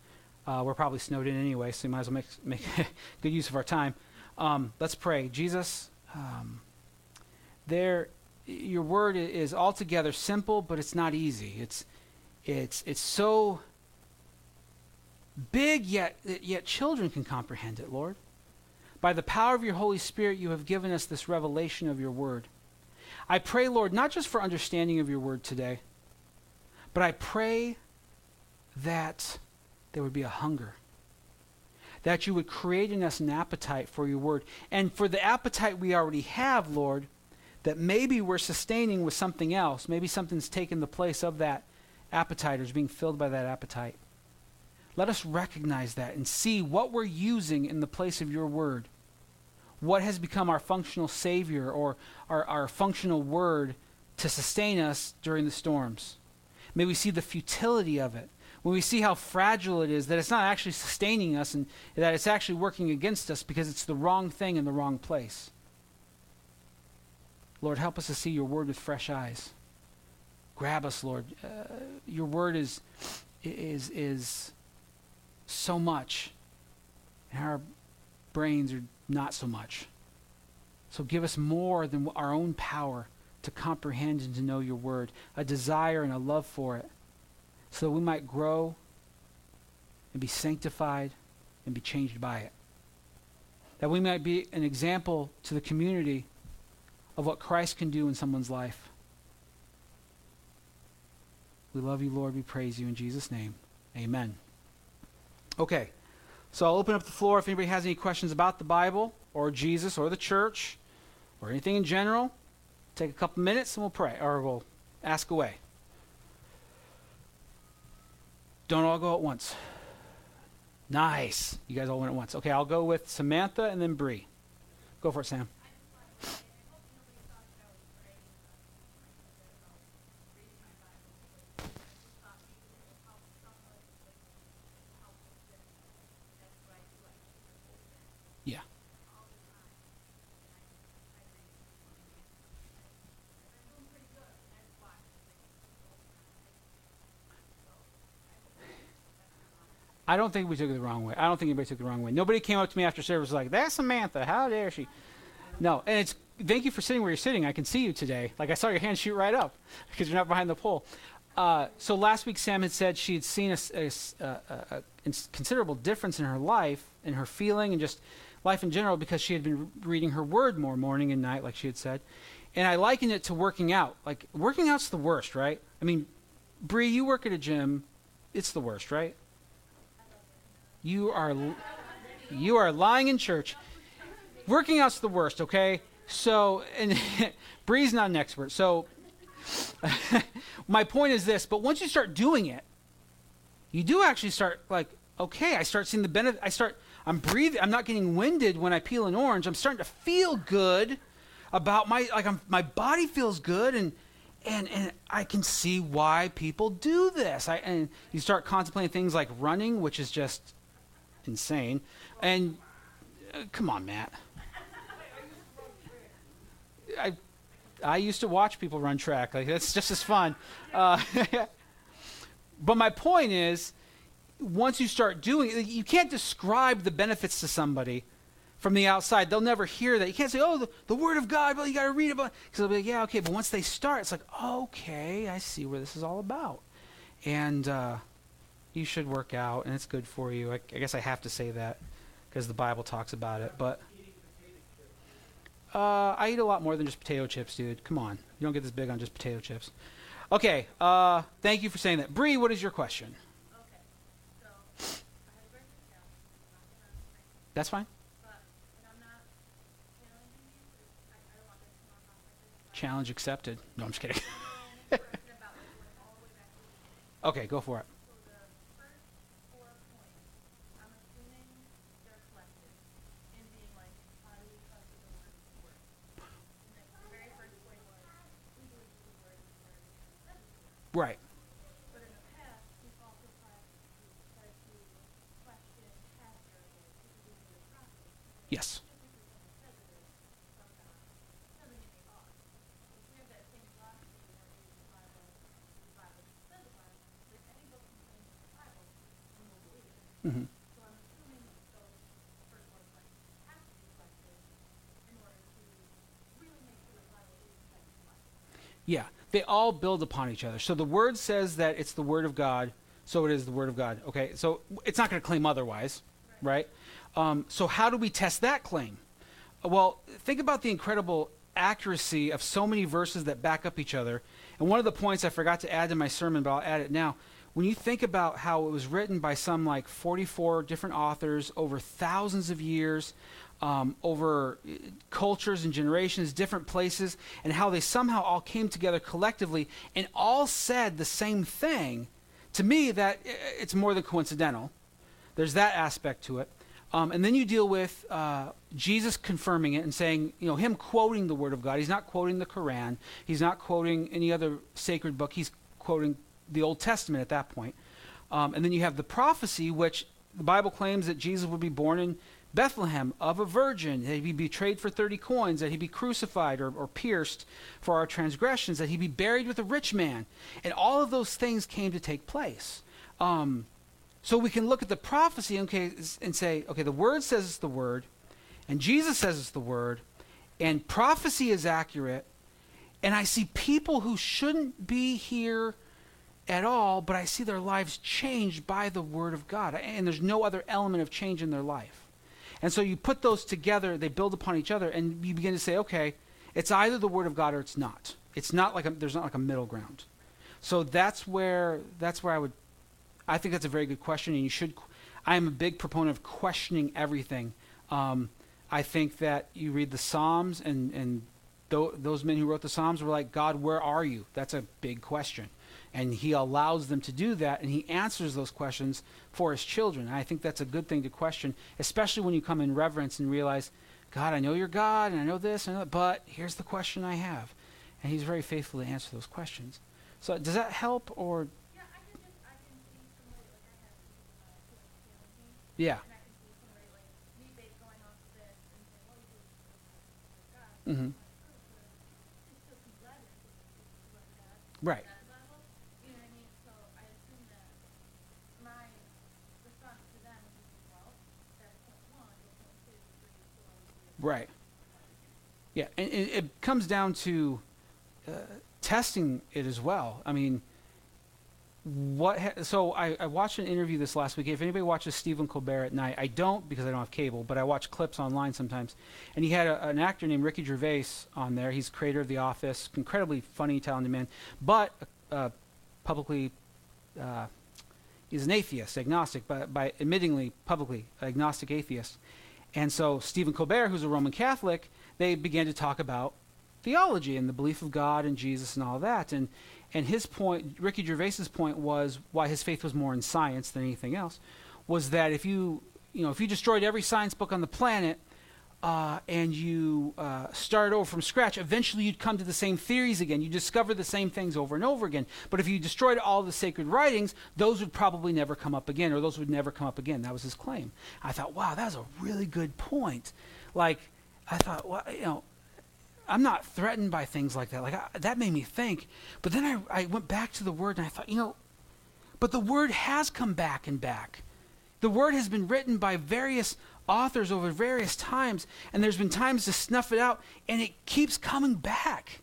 [0.47, 2.63] Uh, we're probably snowed in anyway, so you might as well make, make
[3.21, 3.95] good use of our time.
[4.39, 5.29] Um, let's pray.
[5.29, 6.61] Jesus, um,
[7.67, 8.09] there,
[8.47, 11.55] your word is altogether simple, but it's not easy.
[11.59, 11.85] It's,
[12.45, 13.61] it's, it's so
[15.53, 18.17] big, yet, yet children can comprehend it, Lord.
[19.01, 22.11] By the power of your Holy Spirit, you have given us this revelation of your
[22.11, 22.49] word.
[23.29, 25.81] I pray, Lord, not just for understanding of your word today,
[26.95, 27.77] but I pray
[28.77, 29.39] that
[29.93, 30.75] there would be a hunger.
[32.07, 34.45] That you would create in us an appetite for your word.
[34.71, 37.09] And for the appetite we already have, Lord,
[37.65, 39.89] that maybe we're sustaining with something else.
[39.89, 41.65] Maybe something's taken the place of that
[42.13, 43.97] appetite or is being filled by that appetite.
[44.95, 48.87] Let us recognize that and see what we're using in the place of your word.
[49.81, 51.97] What has become our functional savior or
[52.31, 53.75] our, our functional word
[54.19, 56.19] to sustain us during the storms.
[56.73, 58.31] May we see the futility of it.
[58.67, 62.15] When we see how fragile it is, that it's not actually sustaining us and that
[62.15, 65.53] it's actually working against us because it's the wrong thing in the wrong place.
[67.63, 69.51] Lord, help us to see your word with fresh eyes.
[70.57, 71.27] Grab us, Lord.
[71.45, 71.75] Uh,
[72.09, 72.81] your word is,
[73.45, 74.51] is, is
[75.47, 76.33] so much,
[77.33, 77.61] and our
[78.33, 79.87] brains are not so much.
[80.91, 83.07] So give us more than our own power
[83.43, 86.91] to comprehend and to know your word, a desire and a love for it,
[87.77, 88.75] so that we might grow
[90.15, 91.11] and be sanctified
[91.67, 92.53] and be changed by it.
[93.81, 96.25] That we might be an example to the community
[97.19, 98.89] of what Christ can do in someone's life.
[101.75, 102.35] We love you, Lord.
[102.35, 103.55] We praise you in Jesus' name.
[103.95, 104.37] Amen.
[105.59, 105.91] Okay,
[106.53, 109.51] so I'll open up the floor if anybody has any questions about the Bible or
[109.51, 110.79] Jesus or the church
[111.43, 112.33] or anything in general.
[112.95, 114.65] Take a couple minutes and we'll pray or we'll
[115.05, 115.57] ask away.
[118.69, 119.55] Don't all go at once.
[120.89, 121.59] Nice.
[121.69, 122.35] You guys all went at once.
[122.35, 124.27] Okay, I'll go with Samantha and then Bree.
[125.01, 125.49] Go for it, Sam.
[138.45, 138.61] Yeah.
[150.09, 151.15] I don't think we took it the wrong way.
[151.17, 152.13] I don't think anybody took it the wrong way.
[152.13, 154.25] Nobody came up to me after service like, "That's Samantha.
[154.25, 154.89] How dare she?"
[155.59, 157.45] No, and it's thank you for sitting where you're sitting.
[157.45, 158.33] I can see you today.
[158.39, 159.55] Like I saw your hand shoot right up
[159.91, 160.85] because you're not behind the pole.
[161.37, 163.91] Uh, so last week, Sam had said she had seen a, a,
[164.25, 164.83] a, a,
[165.33, 168.01] considerable difference in her life, in her feeling, and just
[168.43, 171.55] life in general because she had been reading her word more morning and night, like
[171.55, 172.01] she had said.
[172.55, 173.97] And I likened it to working out.
[174.07, 175.61] Like working out's the worst, right?
[175.83, 176.07] I mean,
[176.63, 177.85] Bree, you work at a gym.
[178.33, 179.15] It's the worst, right?
[180.83, 181.35] You are
[182.31, 183.57] you are lying in church.
[184.47, 185.81] Working out's the worst, okay?
[186.07, 186.99] So, and
[187.67, 188.53] Bree's not an expert.
[188.53, 188.87] So,
[190.69, 192.63] my point is this, but once you start doing it,
[193.71, 196.41] you do actually start like, okay, I start seeing the benefit.
[196.43, 199.47] I start, I'm breathing, I'm not getting winded when I peel an orange.
[199.47, 200.99] I'm starting to feel good
[201.53, 203.93] about my, like, I'm, my body feels good and,
[204.45, 207.49] and, and I can see why people do this.
[207.49, 210.55] I, and you start contemplating things like running, which is just
[211.29, 211.81] insane.
[212.21, 212.59] And
[213.35, 214.13] uh, come on, Matt.
[216.99, 217.13] I
[217.83, 219.35] I used to watch people run track.
[219.35, 220.35] Like that's just as fun.
[220.73, 221.01] Uh,
[222.61, 223.73] but my point is,
[224.41, 228.05] once you start doing it, you can't describe the benefits to somebody
[228.59, 229.31] from the outside.
[229.31, 230.09] They'll never hear that.
[230.09, 232.33] You can't say, "Oh, the, the Word of God." Well, you got to read about.
[232.45, 235.67] Because they'll be like, "Yeah, okay." But once they start, it's like, "Okay, I see
[235.67, 236.61] where this is all about,"
[237.25, 237.97] and uh,
[238.77, 240.53] you should work out, and it's good for you.
[240.53, 241.79] I, I guess I have to say that
[242.31, 243.81] because the Bible talks about it, but.
[245.75, 247.85] Uh, I eat a lot more than just potato chips, dude.
[247.85, 248.19] Come on.
[248.39, 249.73] You don't get this big on just potato chips.
[250.33, 250.67] Okay.
[250.81, 252.15] Uh, thank you for saying that.
[252.15, 253.15] Bree, what is your question?
[257.55, 257.87] That's fine.
[262.73, 263.59] Challenge accepted.
[263.79, 264.21] No, I'm just kidding.
[267.25, 267.87] okay, go for it.
[268.05, 268.37] So the
[268.77, 269.01] first
[269.49, 270.21] four points,
[270.77, 271.49] I'm assuming
[272.05, 272.69] they're collected
[273.33, 273.97] in being like,
[274.29, 275.81] how do we trust the word is the word?
[276.69, 277.97] And then the very first point was,
[278.61, 281.17] we believe the word is the word because it says it's the word.
[281.17, 281.21] Right.
[281.97, 284.05] But in the past, we've also tried to
[284.37, 284.69] try to
[285.49, 285.89] question
[286.21, 288.05] past miracles because we believe the prophet.
[288.53, 288.85] Yes.
[288.85, 290.13] Just because someone says it is
[290.61, 290.93] from God
[291.57, 292.29] doesn't mean they are.
[292.97, 296.73] If we have that same philosophy where we use the Bible, the Bible says the
[296.79, 296.97] Bible,
[297.29, 298.87] like any book contains the Bible,
[299.37, 299.99] we will believe it.
[300.25, 301.43] hmm So I'm assuming
[301.75, 301.99] those
[302.49, 303.13] first four points
[303.51, 304.39] have to be collected
[305.11, 305.61] in order to
[306.41, 307.69] really make sure the Bible is the
[308.07, 308.31] Bible.
[308.89, 310.59] Yeah, they all build upon each other.
[310.59, 312.73] So the word says that it's the word of God,
[313.05, 314.01] so it is the word of God.
[314.09, 316.01] Okay, so it's not going to claim otherwise,
[316.41, 316.67] right?
[317.15, 318.97] Um, so how do we test that claim?
[319.63, 324.23] Well, think about the incredible accuracy of so many verses that back up each other.
[324.59, 326.81] And one of the points I forgot to add to my sermon, but I'll add
[326.81, 327.17] it now.
[327.53, 331.79] When you think about how it was written by some like 44 different authors over
[331.79, 333.13] thousands of years,
[333.63, 334.59] um, over
[335.11, 340.47] cultures and generations, different places, and how they somehow all came together collectively and all
[340.47, 342.09] said the same thing,
[342.53, 344.71] to me, that it's more than coincidental.
[345.35, 346.49] There's that aspect to it.
[346.93, 350.75] Um, and then you deal with uh, Jesus confirming it and saying, you know, him
[350.77, 351.79] quoting the Word of God.
[351.79, 352.97] He's not quoting the Quran.
[353.25, 355.33] He's not quoting any other sacred book.
[355.33, 356.17] He's quoting
[356.51, 357.75] the Old Testament at that point.
[358.31, 360.07] Um, and then you have the prophecy, which
[360.37, 362.19] the Bible claims that Jesus would be born in
[362.55, 366.61] Bethlehem of a virgin, that he'd be betrayed for 30 coins, that he'd be crucified
[366.61, 367.47] or, or pierced
[367.81, 370.27] for our transgressions, that he'd be buried with a rich man.
[370.65, 372.83] And all of those things came to take place.
[373.21, 373.67] Um,
[374.23, 377.59] so we can look at the prophecy okay, and say, okay, the word says it's
[377.59, 378.05] the word,
[378.69, 380.01] and Jesus says it's the word,
[380.59, 382.25] and prophecy is accurate,
[383.03, 385.75] and I see people who shouldn't be here
[386.49, 390.23] at all, but I see their lives changed by the word of God, and there's
[390.23, 392.07] no other element of change in their life.
[392.63, 395.59] And so you put those together, they build upon each other, and you begin to
[395.59, 396.15] say, okay,
[396.55, 398.15] it's either the word of God or it's not.
[398.35, 400.05] It's not like a, there's not like a middle ground.
[400.61, 402.53] So that's where that's where I would
[403.29, 404.75] I think that's a very good question, and you should.
[405.27, 407.53] I am a big proponent of questioning everything.
[407.91, 408.31] Um,
[408.71, 411.23] I think that you read the Psalms, and and
[411.69, 414.27] tho- those men who wrote the Psalms were like, God, where are you?
[414.35, 415.49] That's a big question,
[415.97, 420.07] and He allows them to do that, and He answers those questions for His children.
[420.09, 423.19] And I think that's a good thing to question, especially when you come in reverence
[423.19, 423.71] and realize,
[424.11, 426.57] God, I know you're God, and I know this, and I know that, but here's
[426.57, 427.55] the question I have,
[428.03, 429.81] and He's very faithful to answer those questions.
[430.21, 433.77] So does that help, or Yeah, I can just, I can see somebody, like I
[433.89, 436.01] have people uh, who are challenging, yeah?
[436.05, 437.09] and I can see somebody like
[437.41, 439.81] me ba- going off of this and saying, well, you do this
[440.37, 440.73] with God.
[440.93, 441.89] hmm Like, oh, but
[442.53, 444.57] it's still some letter to the word of God.
[444.85, 445.05] Right.
[445.09, 445.61] That Bible,
[446.01, 446.49] you know what I mean?
[446.65, 447.69] So I assume that
[448.65, 448.85] my
[449.69, 451.13] response to them would be, well,
[451.61, 453.69] that's point one, but point two, three, four,
[454.01, 454.16] three.
[454.27, 454.49] Right.
[455.75, 457.61] Yeah, and it, it comes down to
[458.27, 458.33] uh,
[458.81, 460.21] testing it as well.
[460.27, 460.63] I mean,
[461.85, 462.41] what?
[462.41, 464.49] Ha- so I, I watched an interview this last week.
[464.49, 467.57] If anybody watches Stephen Colbert at night, I don't because I don't have cable, but
[467.57, 468.97] I watch clips online sometimes.
[469.37, 471.05] And he had a, an actor named Ricky Gervais
[471.37, 471.71] on there.
[471.71, 474.27] He's creator of The Office, incredibly funny, talented man,
[474.61, 474.93] but
[475.31, 475.51] uh,
[476.03, 476.51] publicly.
[477.21, 477.47] Uh,
[478.29, 482.19] He's an atheist, agnostic, but by admittingly publicly agnostic atheist.
[482.77, 486.35] And so Stephen Colbert, who's a Roman Catholic, they began to talk about
[486.83, 489.33] theology and the belief of God and Jesus and all that.
[489.33, 489.49] And
[489.95, 493.83] and his point, Ricky Gervais's point was why his faith was more in science than
[493.83, 494.39] anything else,
[494.87, 498.21] was that if you you know if you destroyed every science book on the planet
[498.83, 503.21] uh, and you uh, started over from scratch, eventually you'd come to the same theories
[503.21, 503.43] again.
[503.43, 505.27] You discover the same things over and over again.
[505.51, 509.13] But if you destroyed all the sacred writings, those would probably never come up again,
[509.13, 510.23] or those would never come up again.
[510.23, 510.93] That was his claim.
[511.23, 513.33] I thought, wow, that was a really good point.
[513.75, 513.99] Like,
[514.49, 515.43] I thought, well, you know,
[516.29, 517.83] I'm not threatened by things like that.
[517.83, 519.09] Like I, that made me think.
[519.43, 521.57] But then I, I went back to the word and I thought, you know,
[522.41, 524.43] but the word has come back and back.
[525.01, 526.77] The word has been written by various
[527.09, 531.37] authors over various times, and there's been times to snuff it out, and it keeps
[531.37, 532.41] coming back.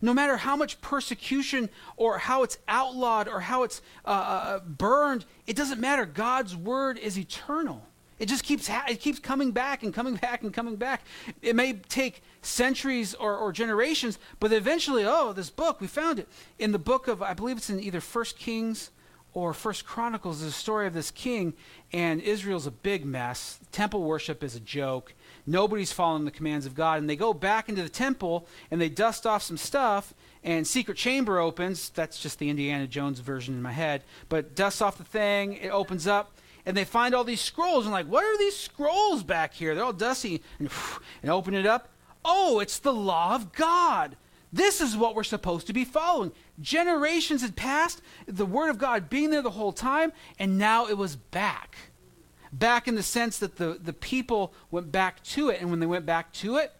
[0.00, 5.24] No matter how much persecution or how it's outlawed or how it's uh, uh, burned,
[5.46, 6.06] it doesn't matter.
[6.06, 7.84] God's word is eternal.
[8.18, 11.02] It just keeps ha- it keeps coming back and coming back and coming back.
[11.42, 16.28] It may take centuries or, or generations, but eventually, oh, this book we found it
[16.58, 18.90] in the book of I believe it's in either First Kings
[19.34, 20.42] or First Chronicles.
[20.42, 21.54] Is a story of this king,
[21.92, 23.58] and Israel's a big mess.
[23.72, 25.14] Temple worship is a joke.
[25.46, 27.00] Nobody's following the commands of God.
[27.00, 30.12] And they go back into the temple and they dust off some stuff,
[30.44, 31.88] and secret chamber opens.
[31.90, 34.02] That's just the Indiana Jones version in my head.
[34.28, 36.32] But dust off the thing, it opens up,
[36.66, 37.84] and they find all these scrolls.
[37.84, 39.74] And like, what are these scrolls back here?
[39.74, 40.42] They're all dusty.
[40.58, 40.70] And,
[41.22, 41.88] and open it up.
[42.24, 44.16] Oh, it's the law of God.
[44.52, 46.32] This is what we're supposed to be following.
[46.60, 50.96] Generations had passed, the Word of God being there the whole time, and now it
[50.96, 51.76] was back.
[52.52, 55.86] Back in the sense that the, the people went back to it, and when they
[55.86, 56.72] went back to it,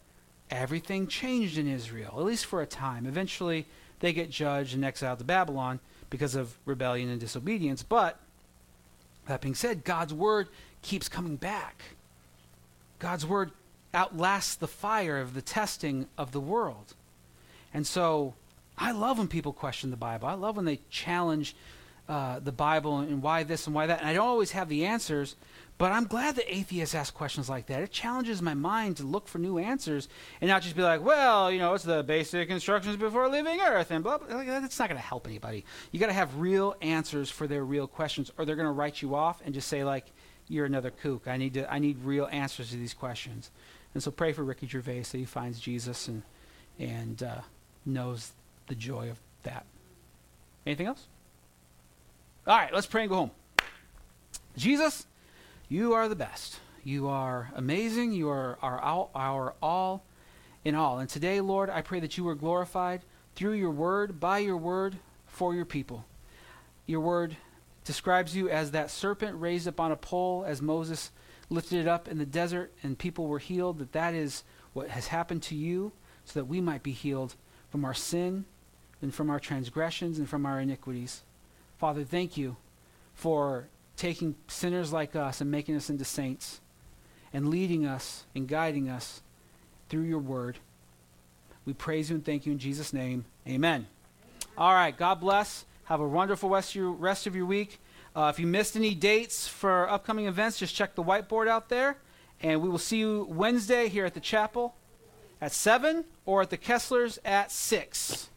[0.50, 3.06] everything changed in Israel, at least for a time.
[3.06, 3.66] Eventually,
[4.00, 7.82] they get judged and exiled to Babylon because of rebellion and disobedience.
[7.82, 8.18] But,
[9.26, 10.48] that being said, God's Word
[10.80, 11.82] keeps coming back.
[12.98, 13.52] God's Word
[13.92, 16.94] outlasts the fire of the testing of the world.
[17.72, 18.34] And so
[18.76, 20.28] I love when people question the Bible.
[20.28, 21.54] I love when they challenge
[22.08, 24.00] uh, the Bible and why this and why that.
[24.00, 25.36] And I don't always have the answers,
[25.76, 27.82] but I'm glad that atheists ask questions like that.
[27.82, 30.08] It challenges my mind to look for new answers
[30.40, 33.90] and not just be like, well, you know, it's the basic instructions before leaving Earth
[33.90, 34.42] and blah, blah.
[34.42, 35.64] That's not going to help anybody.
[35.92, 39.02] You got to have real answers for their real questions, or they're going to write
[39.02, 40.06] you off and just say, like,
[40.48, 41.28] you're another kook.
[41.28, 43.50] I need, to, I need real answers to these questions.
[43.92, 46.22] And so pray for Ricky Gervais that he finds Jesus and,
[46.78, 47.40] and uh,
[47.84, 48.32] knows
[48.66, 49.64] the joy of that.
[50.66, 51.06] Anything else?
[52.46, 53.30] All right, let's pray and go home.
[54.56, 55.06] Jesus,
[55.68, 56.60] you are the best.
[56.84, 58.12] You are amazing.
[58.12, 60.04] You are our our all
[60.64, 60.98] in all.
[60.98, 63.02] And today, Lord, I pray that you are glorified
[63.34, 66.04] through your word, by your word, for your people.
[66.86, 67.36] Your word
[67.84, 71.10] describes you as that serpent raised up on a pole as Moses
[71.50, 75.08] lifted it up in the desert and people were healed, that that is what has
[75.08, 75.92] happened to you
[76.24, 77.34] so that we might be healed
[77.70, 78.44] from our sin
[79.00, 81.22] and from our transgressions and from our iniquities.
[81.78, 82.56] Father, thank you
[83.14, 86.60] for taking sinners like us and making us into saints
[87.32, 89.22] and leading us and guiding us
[89.88, 90.58] through your word.
[91.64, 93.24] We praise you and thank you in Jesus' name.
[93.46, 93.86] Amen.
[94.56, 94.96] All right.
[94.96, 95.64] God bless.
[95.84, 96.74] Have a wonderful rest
[97.26, 97.80] of your, week.
[98.14, 101.96] Uh, if you missed any dates for upcoming events, just check the whiteboard out there.
[102.40, 104.74] And we will see you Wednesday here at the chapel
[105.41, 108.30] at 7 or at the Kesslers at 6.